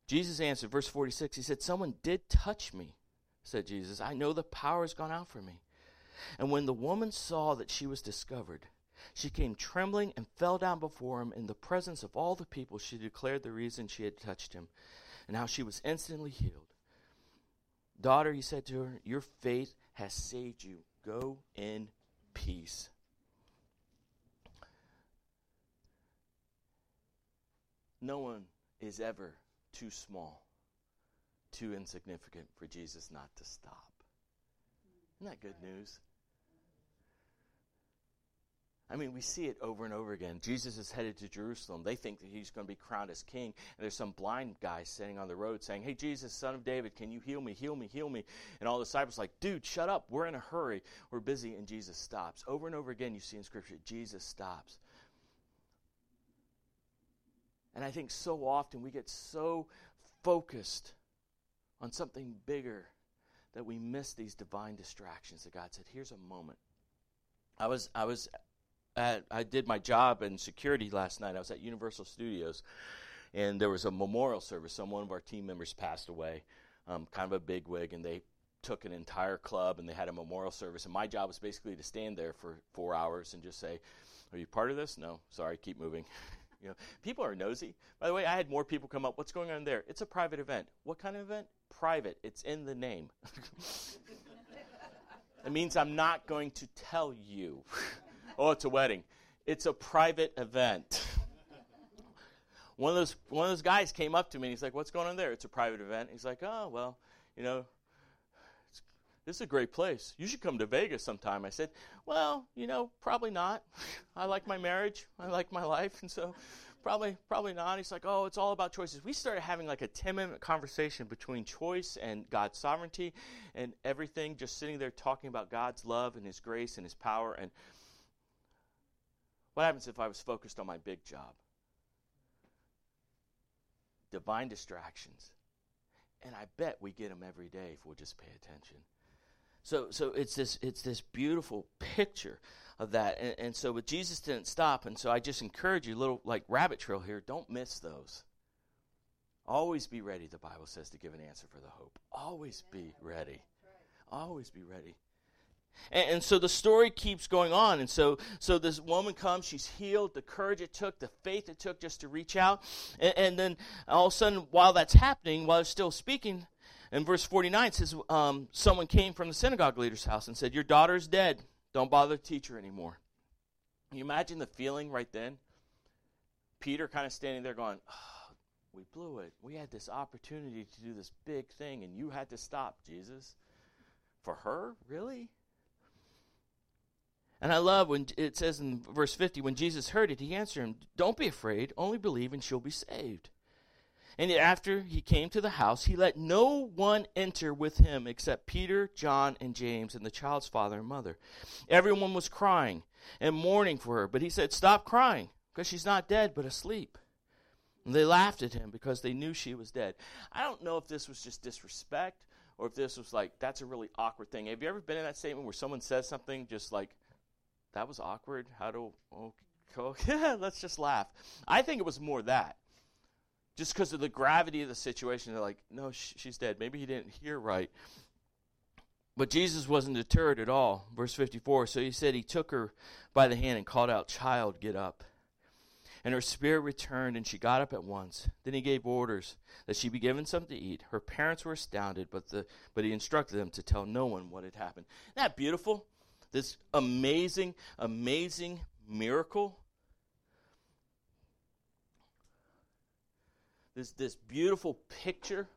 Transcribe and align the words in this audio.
Jesus 0.06 0.40
answered 0.40 0.70
verse 0.70 0.88
46 0.88 1.37
he 1.37 1.42
said 1.42 1.62
someone 1.62 1.94
did 2.02 2.28
touch 2.28 2.73
me 2.73 2.94
said 3.42 3.66
jesus. 3.66 4.00
I 4.00 4.14
know 4.14 4.32
the 4.32 4.42
power 4.42 4.82
has 4.82 4.94
gone 4.94 5.12
out 5.12 5.28
from 5.28 5.47
me 5.47 5.61
and 6.39 6.50
when 6.50 6.67
the 6.67 6.73
woman 6.73 7.12
saw 7.12 7.55
that 7.55 7.71
she 7.71 7.87
was 7.87 8.03
discovered, 8.03 8.67
she 9.15 9.31
came 9.31 9.55
trembling 9.55 10.12
and 10.17 10.27
fell 10.37 10.59
down 10.59 10.79
before 10.79 11.21
him 11.21 11.33
in 11.35 11.47
the 11.47 11.55
presence 11.55 12.03
of 12.03 12.15
all 12.15 12.35
the 12.35 12.47
people. 12.47 12.79
She 12.79 12.99
declared 12.99 13.43
the 13.43 13.53
reason 13.53 13.87
she 13.87 14.05
had 14.05 14.19
touched 14.21 14.53
him 14.53 14.69
and 15.27 15.37
how 15.37 15.47
she 15.47 15.62
was 15.62 15.81
instantly 15.85 16.31
healed. 16.31 16.75
Daughter, 18.00 18.33
he 18.33 18.43
said 18.43 18.67
to 18.67 18.83
her, 18.83 19.00
Your 19.05 19.21
faith 19.21 19.75
has 19.95 20.15
saved 20.15 20.65
you. 20.65 20.79
Go 21.05 21.39
in 21.55 21.89
peace. 22.35 22.91
No 28.03 28.19
one 28.19 28.45
is 28.81 29.00
ever 29.00 29.35
too 29.73 29.91
small, 29.91 30.47
too 31.53 31.75
insignificant 31.75 32.47
for 32.57 32.67
Jesus 32.67 33.11
not 33.12 33.29
to 33.37 33.45
stop. 33.45 33.93
Isn't 35.17 35.31
that 35.31 35.41
good 35.41 35.55
news? 35.62 35.99
I 38.92 38.97
mean, 38.97 39.14
we 39.14 39.20
see 39.20 39.47
it 39.47 39.56
over 39.62 39.85
and 39.85 39.94
over 39.94 40.12
again. 40.12 40.40
Jesus 40.42 40.76
is 40.76 40.90
headed 40.90 41.16
to 41.18 41.28
Jerusalem. 41.28 41.82
They 41.85 41.94
think 41.94 42.18
that 42.20 42.28
he's 42.28 42.50
going 42.50 42.66
to 42.66 42.68
be 42.68 42.75
crowned 42.75 43.11
as 43.11 43.23
king. 43.23 43.54
And 43.76 43.82
there's 43.85 43.94
some 43.94 44.11
blind 44.11 44.56
guy 44.61 44.82
sitting 44.82 45.16
on 45.16 45.28
the 45.28 45.37
road 45.37 45.62
saying, 45.62 45.82
Hey, 45.82 45.94
Jesus, 45.94 46.32
son 46.32 46.56
of 46.56 46.64
David, 46.64 46.97
can 46.97 47.12
you 47.12 47.20
heal 47.20 47.40
me? 47.40 47.54
Heal 47.54 47.76
me, 47.76 47.87
heal 47.87 48.09
me. 48.09 48.25
And 48.59 48.68
all 48.68 48.78
the 48.78 48.85
disciples 48.85 49.16
are 49.16 49.23
like, 49.23 49.38
Dude, 49.38 49.64
shut 49.64 49.88
up. 49.88 50.06
We're 50.11 50.26
in 50.26 50.35
a 50.35 50.40
hurry. 50.40 50.82
We're 51.12 51.20
busy. 51.20 51.54
And 51.54 51.68
Jesus 51.68 51.97
stops. 51.97 52.42
Over 52.49 52.66
and 52.66 52.75
over 52.75 52.90
again, 52.90 53.14
you 53.14 53.20
see 53.20 53.37
in 53.37 53.44
Scripture, 53.44 53.76
Jesus 53.85 54.25
stops. 54.25 54.78
And 57.76 57.85
I 57.85 57.92
think 57.92 58.11
so 58.11 58.44
often 58.44 58.82
we 58.82 58.90
get 58.90 59.09
so 59.09 59.68
focused 60.25 60.94
on 61.80 61.92
something 61.92 62.35
bigger 62.44 62.87
that 63.54 63.64
we 63.64 63.78
miss 63.78 64.14
these 64.14 64.35
divine 64.35 64.75
distractions 64.75 65.44
that 65.44 65.54
God 65.54 65.68
said, 65.70 65.85
Here's 65.92 66.11
a 66.11 66.16
moment. 66.16 66.59
I 67.56 67.68
was 67.68 67.90
I 67.94 68.04
was 68.04 68.28
at, 69.00 69.25
I 69.30 69.42
did 69.42 69.66
my 69.66 69.78
job 69.78 70.23
in 70.23 70.38
security 70.38 70.90
last 70.90 71.21
night. 71.21 71.35
I 71.35 71.38
was 71.38 71.50
at 71.50 71.61
Universal 71.61 72.04
Studios, 72.04 72.62
and 73.35 73.61
there 73.61 73.71
was 73.71 73.85
a 73.85 73.90
memorial 73.90 74.40
service. 74.40 74.73
Some 74.73 74.90
one 74.90 75.02
of 75.02 75.11
our 75.11 75.21
team 75.21 75.47
members 75.47 75.73
passed 75.73 76.09
away, 76.09 76.45
um, 76.87 77.09
kind 77.11 77.26
of 77.26 77.33
a 77.33 77.40
big 77.40 77.66
wig, 77.66 77.92
and 77.92 78.04
they 78.04 78.23
took 78.62 78.85
an 78.85 78.92
entire 78.92 79.38
club 79.38 79.78
and 79.78 79.88
they 79.88 79.95
had 79.95 80.09
a 80.09 80.12
memorial 80.12 80.50
service. 80.50 80.85
And 80.85 80.92
my 80.92 81.07
job 81.07 81.28
was 81.28 81.38
basically 81.38 81.75
to 81.76 81.83
stand 81.83 82.16
there 82.16 82.35
for 82.35 82.59
four 82.75 82.95
hours 82.95 83.35
and 83.35 83.42
just 83.42 83.59
say, 83.59 83.80
"Are 84.33 84.38
you 84.38 84.47
part 84.47 84.71
of 84.71 84.76
this?" 84.76 84.99
No, 84.99 85.21
sorry, 85.30 85.57
keep 85.57 85.80
moving. 85.80 86.04
you 86.62 86.69
know, 86.69 86.75
people 87.02 87.25
are 87.25 87.35
nosy. 87.35 87.75
By 88.00 88.09
the 88.09 88.14
way, 88.14 88.26
I 88.26 88.37
had 88.37 88.50
more 88.50 88.64
people 88.64 88.88
come 88.88 89.04
up. 89.04 89.16
What's 89.16 89.33
going 89.33 89.50
on 89.50 89.64
there? 89.64 89.85
It's 89.88 90.02
a 90.02 90.07
private 90.07 90.40
event. 90.40 90.69
What 90.85 90.99
kind 90.99 91.16
of 91.16 91.23
event? 91.23 91.47
Private. 91.71 92.19
It's 92.23 92.42
in 92.42 92.64
the 92.64 92.75
name. 92.75 93.09
it 95.47 95.52
means 95.52 95.76
I'm 95.76 95.97
not 95.97 96.26
going 96.26 96.50
to 96.52 96.66
tell 96.69 97.14
you. 97.26 97.62
Oh, 98.40 98.52
it's 98.52 98.64
a 98.64 98.70
wedding. 98.70 99.04
It's 99.44 99.66
a 99.66 99.73
private 99.75 100.32
event. 100.38 101.06
one 102.76 102.88
of 102.88 102.97
those 102.97 103.16
one 103.28 103.44
of 103.44 103.50
those 103.50 103.61
guys 103.61 103.92
came 103.92 104.14
up 104.14 104.30
to 104.30 104.38
me 104.38 104.49
and 104.49 104.52
he's 104.52 104.62
like, 104.62 104.73
"What's 104.73 104.90
going 104.90 105.06
on 105.06 105.16
there?" 105.16 105.30
It's 105.30 105.44
a 105.44 105.49
private 105.49 105.82
event. 105.82 106.09
He's 106.11 106.25
like, 106.25 106.38
"Oh, 106.42 106.70
well, 106.73 106.97
you 107.37 107.42
know, 107.42 107.66
this 109.26 109.37
is 109.37 109.40
a 109.42 109.47
great 109.47 109.73
place. 109.73 110.14
You 110.16 110.26
should 110.26 110.40
come 110.40 110.56
to 110.56 110.64
Vegas 110.64 111.04
sometime." 111.04 111.44
I 111.44 111.50
said, 111.50 111.68
"Well, 112.06 112.47
you 112.54 112.66
know, 112.66 112.90
probably 113.02 113.30
not. 113.30 113.62
I 114.16 114.25
like 114.25 114.47
my 114.47 114.56
marriage. 114.56 115.06
I 115.18 115.26
like 115.26 115.52
my 115.52 115.62
life, 115.62 116.00
and 116.00 116.11
so 116.11 116.35
probably 116.82 117.18
probably 117.28 117.52
not." 117.52 117.76
He's 117.76 117.92
like, 117.92 118.06
"Oh, 118.06 118.25
it's 118.25 118.38
all 118.38 118.52
about 118.52 118.73
choices." 118.73 119.04
We 119.04 119.12
started 119.12 119.42
having 119.42 119.66
like 119.66 119.82
a 119.82 119.88
10-minute 119.88 120.40
conversation 120.40 121.06
between 121.09 121.44
choice 121.44 121.99
and 122.00 122.25
God's 122.30 122.56
sovereignty 122.56 123.12
and 123.54 123.75
everything 123.85 124.35
just 124.35 124.59
sitting 124.59 124.78
there 124.78 124.90
talking 124.90 125.28
about 125.28 125.50
God's 125.50 125.85
love 125.85 126.16
and 126.16 126.25
his 126.25 126.40
grace 126.40 126.78
and 126.78 126.87
his 126.87 126.94
power 126.94 127.35
and 127.35 127.50
what 129.61 129.67
happens 129.67 129.88
if 129.88 130.00
I 130.00 130.09
was 130.09 130.23
focused 130.23 130.59
on 130.59 130.64
my 130.64 130.79
big 130.79 131.05
job? 131.05 131.35
Divine 134.11 134.49
distractions. 134.49 135.33
And 136.23 136.35
I 136.35 136.47
bet 136.57 136.79
we 136.81 136.93
get 136.93 137.11
them 137.11 137.23
every 137.29 137.50
day 137.50 137.73
if 137.75 137.85
we'll 137.85 137.95
just 137.95 138.17
pay 138.17 138.31
attention. 138.35 138.79
So, 139.62 139.88
so 139.90 140.12
it's 140.12 140.35
this 140.35 140.59
it's 140.62 140.81
this 140.81 141.02
beautiful 141.02 141.67
picture 141.79 142.40
of 142.79 142.93
that. 142.93 143.21
And, 143.21 143.35
and 143.38 143.55
so, 143.55 143.75
but 143.75 143.87
Jesus 143.87 144.21
didn't 144.21 144.47
stop. 144.47 144.87
And 144.87 144.99
so, 144.99 145.11
I 145.11 145.21
just 145.21 145.43
encourage 145.43 145.87
you, 145.87 145.95
little 145.95 146.23
like 146.25 146.45
rabbit 146.49 146.79
trail 146.79 147.00
here. 147.00 147.23
Don't 147.26 147.50
miss 147.50 147.81
those. 147.81 148.25
Always 149.47 149.87
be 149.87 150.00
ready. 150.00 150.26
The 150.26 150.38
Bible 150.38 150.64
says 150.64 150.88
to 150.88 150.99
give 150.99 151.12
an 151.12 151.21
answer 151.21 151.47
for 151.49 151.61
the 151.61 151.69
hope. 151.69 151.99
Always 152.11 152.64
be 152.73 152.95
ready. 153.02 153.43
Always 154.11 154.49
be 154.49 154.64
ready. 154.64 154.97
And, 155.93 156.11
and, 156.11 156.23
so 156.23 156.39
the 156.39 156.49
story 156.49 156.91
keeps 156.91 157.27
going 157.27 157.53
on. 157.53 157.81
And 157.81 157.89
so, 157.89 158.19
so 158.39 158.59
this 158.59 158.81
woman 158.81 159.15
comes, 159.15 159.45
she's 159.45 159.67
healed, 159.67 160.15
the 160.15 160.23
courage 160.23 160.61
it 160.61 160.73
took, 160.73 160.99
the 160.99 161.11
faith 161.23 161.49
it 161.49 161.59
took 161.59 161.81
just 161.81 162.00
to 162.03 162.09
reach 162.09 162.37
out. 162.37 162.62
And, 162.99 163.15
and 163.17 163.39
then 163.39 163.57
all 163.89 164.07
of 164.07 164.12
a 164.12 164.17
sudden, 164.17 164.47
while 164.50 164.73
that's 164.73 164.95
happening, 164.95 165.47
while 165.47 165.61
it's 165.61 165.71
still 165.71 165.91
speaking, 165.91 166.47
in 166.93 167.05
verse 167.05 167.25
49 167.25 167.73
says, 167.73 167.95
um, 168.09 168.49
someone 168.53 168.87
came 168.87 169.12
from 169.12 169.29
the 169.29 169.35
synagogue 169.35 169.79
leader's 169.79 170.05
house 170.05 170.29
and 170.29 170.37
said, 170.37 170.55
Your 170.55 170.65
daughter 170.65 170.97
is 170.97 171.07
dead. 171.07 171.43
Don't 171.73 171.91
bother 171.91 172.17
to 172.17 172.23
teach 172.23 172.49
her 172.49 172.59
anymore. 172.59 172.99
Can 173.91 173.99
you 173.99 174.05
imagine 174.05 174.39
the 174.39 174.47
feeling 174.47 174.91
right 174.91 175.11
then? 175.12 175.39
Peter 176.61 176.89
kind 176.89 177.07
of 177.07 177.12
standing 177.12 177.43
there 177.43 177.55
going, 177.55 177.79
oh, 177.89 178.35
We 178.73 178.85
blew 178.93 179.21
it. 179.21 179.33
We 179.41 179.55
had 179.55 179.71
this 179.71 179.89
opportunity 179.89 180.65
to 180.65 180.81
do 180.81 180.95
this 180.95 181.11
big 181.25 181.49
thing, 181.49 181.85
and 181.85 181.95
you 181.95 182.11
had 182.11 182.29
to 182.31 182.37
stop, 182.37 182.79
Jesus. 182.87 183.37
For 184.23 184.35
her? 184.35 184.75
Really? 184.89 185.31
And 187.42 187.52
I 187.52 187.59
love 187.59 187.88
when 187.88 188.06
it 188.18 188.37
says 188.37 188.61
in 188.61 188.82
verse 188.82 189.14
50 189.14 189.40
when 189.40 189.54
Jesus 189.54 189.90
heard 189.90 190.11
it, 190.11 190.20
he 190.20 190.35
answered 190.35 190.62
him, 190.62 190.76
Don't 190.97 191.16
be 191.16 191.26
afraid, 191.26 191.73
only 191.76 191.99
believe, 191.99 192.32
and 192.32 192.44
she'll 192.44 192.61
be 192.61 192.70
saved. 192.70 193.30
And 194.18 194.30
after 194.30 194.82
he 194.82 195.00
came 195.00 195.30
to 195.30 195.40
the 195.40 195.50
house, 195.50 195.87
he 195.87 195.97
let 195.97 196.18
no 196.18 196.70
one 196.75 197.06
enter 197.16 197.54
with 197.54 197.78
him 197.78 198.06
except 198.06 198.47
Peter, 198.47 198.90
John, 198.94 199.37
and 199.40 199.54
James, 199.54 199.94
and 199.94 200.04
the 200.04 200.11
child's 200.11 200.49
father 200.49 200.78
and 200.78 200.87
mother. 200.87 201.16
Everyone 201.70 202.12
was 202.12 202.28
crying 202.28 202.82
and 203.18 203.35
mourning 203.35 203.78
for 203.78 203.97
her, 203.97 204.09
but 204.09 204.20
he 204.20 204.28
said, 204.28 204.52
Stop 204.52 204.85
crying, 204.85 205.30
because 205.54 205.66
she's 205.66 205.87
not 205.87 206.09
dead, 206.09 206.32
but 206.35 206.44
asleep. 206.44 206.99
And 207.87 207.94
they 207.94 208.04
laughed 208.04 208.42
at 208.42 208.52
him 208.52 208.68
because 208.68 209.00
they 209.00 209.14
knew 209.14 209.32
she 209.32 209.54
was 209.54 209.70
dead. 209.70 209.94
I 210.32 210.42
don't 210.42 210.62
know 210.62 210.76
if 210.76 210.87
this 210.87 211.09
was 211.09 211.23
just 211.23 211.42
disrespect 211.42 212.23
or 212.59 212.66
if 212.66 212.75
this 212.75 212.99
was 212.99 213.14
like, 213.14 213.32
that's 213.38 213.62
a 213.62 213.66
really 213.66 213.88
awkward 213.97 214.30
thing. 214.30 214.47
Have 214.47 214.62
you 214.62 214.68
ever 214.68 214.82
been 214.82 214.99
in 214.99 215.04
that 215.04 215.16
statement 215.16 215.47
where 215.47 215.54
someone 215.54 215.80
says 215.80 216.06
something 216.06 216.47
just 216.47 216.73
like, 216.73 216.90
that 217.73 217.89
was 217.89 218.00
awkward? 218.00 218.49
How 218.59 218.71
do, 218.71 218.93
okay, 219.79 220.35
let's 220.37 220.61
just 220.61 220.79
laugh. 220.79 221.07
I 221.47 221.62
think 221.62 221.81
it 221.81 221.85
was 221.87 222.00
more 222.00 222.23
that 222.23 222.57
just 223.61 223.75
because 223.75 223.93
of 223.93 224.00
the 224.00 224.09
gravity 224.09 224.62
of 224.62 224.69
the 224.69 224.75
situation. 224.75 225.35
They're 225.35 225.43
like, 225.43 225.59
no, 225.71 225.91
sh- 225.91 226.15
she's 226.17 226.39
dead. 226.39 226.57
Maybe 226.59 226.79
he 226.79 226.87
didn't 226.87 227.12
hear 227.23 227.39
right. 227.39 227.71
But 229.19 229.29
Jesus 229.29 229.69
wasn't 229.69 229.97
deterred 229.97 230.41
at 230.41 230.49
all. 230.49 230.89
Verse 230.97 231.12
54 231.12 231.67
So 231.67 231.81
he 231.81 231.91
said, 231.91 232.15
He 232.15 232.23
took 232.23 232.53
her 232.53 232.73
by 233.12 233.29
the 233.29 233.37
hand 233.37 233.59
and 233.59 233.67
called 233.67 233.91
out, 233.91 234.09
Child, 234.09 234.61
get 234.61 234.77
up. 234.77 235.05
And 236.03 236.15
her 236.15 236.23
spirit 236.23 236.61
returned, 236.61 237.19
and 237.19 237.27
she 237.27 237.37
got 237.37 237.61
up 237.61 237.75
at 237.75 237.85
once. 237.85 238.31
Then 238.45 238.55
he 238.55 238.62
gave 238.62 238.87
orders 238.87 239.37
that 239.67 239.77
she 239.77 239.91
be 239.91 239.99
given 239.99 240.25
something 240.25 240.57
to 240.57 240.62
eat. 240.65 240.85
Her 240.91 241.00
parents 241.00 241.45
were 241.45 241.53
astounded, 241.53 242.09
but, 242.11 242.29
the, 242.29 242.47
but 242.73 242.85
he 242.85 242.93
instructed 242.93 243.37
them 243.37 243.50
to 243.50 243.62
tell 243.62 243.85
no 243.85 244.07
one 244.07 244.31
what 244.31 244.45
had 244.45 244.55
happened. 244.55 244.87
Isn't 245.09 245.17
that 245.17 245.37
beautiful? 245.37 245.85
This 246.33 246.57
amazing, 246.73 247.55
amazing 247.79 248.61
miracle. 248.89 249.59
This, 253.75 253.93
this 253.93 254.15
beautiful 254.15 254.75
picture 255.03 255.49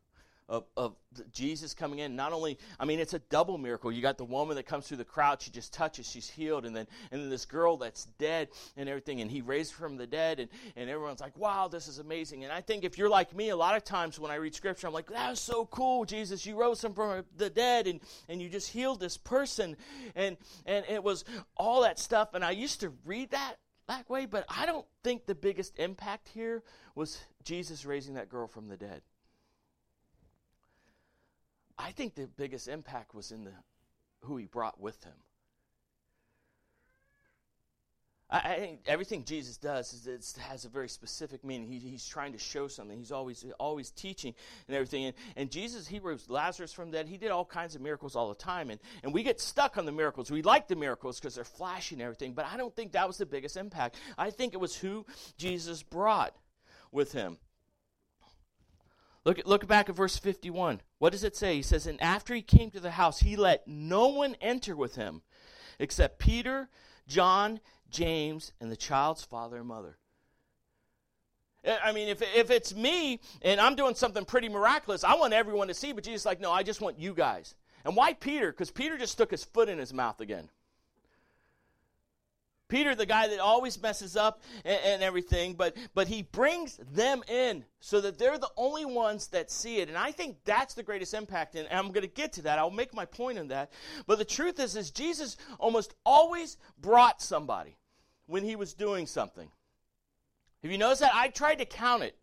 of, 0.49 0.65
of 0.75 0.95
Jesus 1.31 1.73
coming 1.73 1.99
in. 1.99 2.15
Not 2.15 2.33
only, 2.33 2.57
I 2.79 2.85
mean, 2.85 2.99
it's 2.99 3.13
a 3.13 3.19
double 3.19 3.57
miracle. 3.57 3.91
You 3.91 4.01
got 4.01 4.17
the 4.17 4.25
woman 4.25 4.55
that 4.57 4.65
comes 4.65 4.87
through 4.87 4.97
the 4.97 5.05
crowd, 5.05 5.41
she 5.41 5.51
just 5.51 5.73
touches, 5.73 6.09
she's 6.09 6.29
healed, 6.29 6.65
and 6.65 6.75
then 6.75 6.87
and 7.11 7.21
then 7.21 7.29
this 7.29 7.45
girl 7.45 7.77
that's 7.77 8.05
dead 8.17 8.49
and 8.77 8.89
everything, 8.89 9.21
and 9.21 9.29
he 9.29 9.41
raised 9.41 9.73
from 9.73 9.97
the 9.97 10.07
dead, 10.07 10.39
and, 10.39 10.49
and 10.75 10.89
everyone's 10.89 11.21
like, 11.21 11.37
wow, 11.37 11.67
this 11.67 11.87
is 11.87 11.99
amazing. 11.99 12.43
And 12.43 12.51
I 12.51 12.61
think 12.61 12.83
if 12.83 12.97
you're 12.97 13.09
like 13.09 13.35
me, 13.35 13.49
a 13.49 13.55
lot 13.55 13.75
of 13.75 13.83
times 13.83 14.19
when 14.19 14.31
I 14.31 14.35
read 14.35 14.55
scripture, 14.55 14.87
I'm 14.87 14.93
like, 14.93 15.09
that 15.09 15.29
was 15.29 15.39
so 15.39 15.65
cool, 15.65 16.05
Jesus. 16.05 16.45
You 16.45 16.59
rose 16.59 16.83
him 16.83 16.93
from 16.93 17.23
the 17.37 17.49
dead 17.49 17.87
and, 17.87 17.99
and 18.29 18.41
you 18.41 18.49
just 18.49 18.69
healed 18.71 18.99
this 18.99 19.17
person. 19.17 19.75
And 20.15 20.37
and 20.65 20.85
it 20.89 21.03
was 21.03 21.25
all 21.55 21.81
that 21.83 21.99
stuff. 21.99 22.33
And 22.33 22.43
I 22.43 22.51
used 22.51 22.81
to 22.81 22.93
read 23.05 23.31
that 23.31 23.55
that 23.87 24.09
way, 24.09 24.25
but 24.25 24.45
I 24.47 24.65
don't 24.65 24.85
think 25.03 25.25
the 25.25 25.35
biggest 25.35 25.77
impact 25.77 26.29
here 26.29 26.63
was 26.95 27.19
Jesus 27.43 27.85
raising 27.85 28.15
that 28.15 28.29
girl 28.29 28.47
from 28.47 28.67
the 28.67 28.77
dead. 28.77 29.01
I 31.83 31.91
think 31.91 32.15
the 32.15 32.27
biggest 32.27 32.69
impact 32.69 33.13
was 33.13 33.31
in 33.31 33.43
the 33.43 33.51
who 34.21 34.37
he 34.37 34.45
brought 34.45 34.79
with 34.79 35.03
him. 35.03 35.13
I, 38.29 38.37
I 38.37 38.55
think 38.55 38.79
everything 38.87 39.25
Jesus 39.25 39.57
does 39.57 39.91
is 39.91 40.07
it 40.07 40.41
has 40.41 40.63
a 40.63 40.69
very 40.69 40.87
specific 40.87 41.43
meaning. 41.43 41.67
He, 41.67 41.79
he's 41.79 42.07
trying 42.07 42.31
to 42.31 42.37
show 42.39 42.69
something. 42.69 42.97
He's 42.97 43.11
always 43.11 43.45
always 43.59 43.91
teaching 43.91 44.33
and 44.69 44.77
everything. 44.77 45.05
And, 45.05 45.13
and 45.35 45.51
Jesus, 45.51 45.85
he 45.85 45.99
rose 45.99 46.29
Lazarus 46.29 46.71
from 46.71 46.89
dead. 46.89 47.09
He 47.09 47.17
did 47.17 47.31
all 47.31 47.43
kinds 47.43 47.75
of 47.75 47.81
miracles 47.81 48.15
all 48.15 48.29
the 48.29 48.35
time. 48.35 48.69
And, 48.69 48.79
and 49.03 49.13
we 49.13 49.21
get 49.21 49.41
stuck 49.41 49.77
on 49.77 49.85
the 49.85 49.91
miracles. 49.91 50.31
We 50.31 50.41
like 50.41 50.69
the 50.69 50.77
miracles 50.77 51.19
because 51.19 51.35
they're 51.35 51.43
flashy 51.43 51.95
and 51.95 52.01
everything. 52.01 52.31
But 52.31 52.45
I 52.45 52.55
don't 52.55 52.73
think 52.73 52.93
that 52.93 53.07
was 53.07 53.17
the 53.17 53.25
biggest 53.25 53.57
impact. 53.57 53.97
I 54.17 54.29
think 54.29 54.53
it 54.53 54.59
was 54.61 54.73
who 54.73 55.05
Jesus 55.37 55.83
brought 55.83 56.33
with 56.93 57.11
him. 57.11 57.39
Look, 59.25 59.41
look 59.45 59.67
back 59.67 59.89
at 59.89 59.95
verse 59.95 60.17
51. 60.17 60.81
What 60.99 61.11
does 61.11 61.23
it 61.23 61.35
say? 61.35 61.55
He 61.55 61.61
says, 61.61 61.87
And 61.87 62.01
after 62.01 62.35
he 62.35 62.41
came 62.41 62.71
to 62.71 62.79
the 62.79 62.91
house, 62.91 63.19
he 63.19 63.35
let 63.35 63.67
no 63.67 64.09
one 64.09 64.35
enter 64.41 64.75
with 64.75 64.95
him 64.95 65.21
except 65.79 66.19
Peter, 66.19 66.69
John, 67.07 67.59
James, 67.89 68.51
and 68.59 68.71
the 68.71 68.75
child's 68.75 69.23
father 69.23 69.57
and 69.57 69.67
mother. 69.67 69.97
I 71.65 71.93
mean, 71.93 72.09
if, 72.09 72.21
if 72.21 72.51
it's 72.51 72.75
me 72.75 73.21
and 73.41 73.61
I'm 73.61 73.75
doing 73.75 73.95
something 73.95 74.25
pretty 74.25 74.49
miraculous, 74.49 75.05
I 75.05 75.15
want 75.15 75.33
everyone 75.33 75.69
to 75.69 75.73
see, 75.73 75.93
but 75.93 76.03
Jesus 76.03 76.25
like, 76.25 76.41
no, 76.41 76.51
I 76.51 76.63
just 76.63 76.81
want 76.81 76.99
you 76.99 77.13
guys. 77.13 77.55
And 77.85 77.95
why 77.95 78.13
Peter? 78.13 78.51
Because 78.51 78.71
Peter 78.71 78.97
just 78.97 79.13
stuck 79.13 79.31
his 79.31 79.45
foot 79.45 79.69
in 79.69 79.77
his 79.77 79.93
mouth 79.93 80.19
again. 80.19 80.49
Peter, 82.73 82.95
the 82.95 83.05
guy 83.05 83.27
that 83.27 83.39
always 83.39 83.79
messes 83.79 84.17
up 84.17 84.41
and, 84.65 84.79
and, 84.83 85.03
everything, 85.03 85.53
but, 85.53 85.77
but 85.93 86.07
he 86.07 86.23
brings 86.23 86.79
them 86.91 87.21
in 87.27 87.63
so 87.79 88.01
that 88.01 88.17
they're 88.17 88.39
the 88.39 88.49
only 88.57 88.83
ones 88.83 89.27
that 89.27 89.51
see 89.51 89.77
it. 89.77 89.89
And 89.89 89.97
I 89.97 90.11
think 90.11 90.37
that's 90.43 90.73
the 90.73 90.81
greatest 90.81 91.13
impact. 91.13 91.53
And 91.53 91.67
I'm 91.69 91.89
going 91.89 92.01
to 92.01 92.07
get 92.07 92.33
to 92.33 92.41
that. 92.41 92.57
I'll 92.57 92.71
make 92.71 92.91
my 92.91 93.05
point 93.05 93.37
on 93.37 93.49
that. 93.49 93.71
But 94.07 94.17
the 94.17 94.25
truth 94.25 94.59
is, 94.59 94.75
is 94.75 94.89
Jesus 94.89 95.37
almost 95.59 95.93
always 96.03 96.57
brought 96.81 97.21
somebody 97.21 97.77
when 98.25 98.43
he 98.43 98.55
was 98.55 98.73
doing 98.73 99.05
something. 99.05 99.51
Have 100.63 100.71
you 100.71 100.79
noticed 100.79 101.01
that? 101.01 101.13
I 101.13 101.27
tried 101.27 101.59
to 101.59 101.65
count 101.65 102.01
it. 102.01 102.17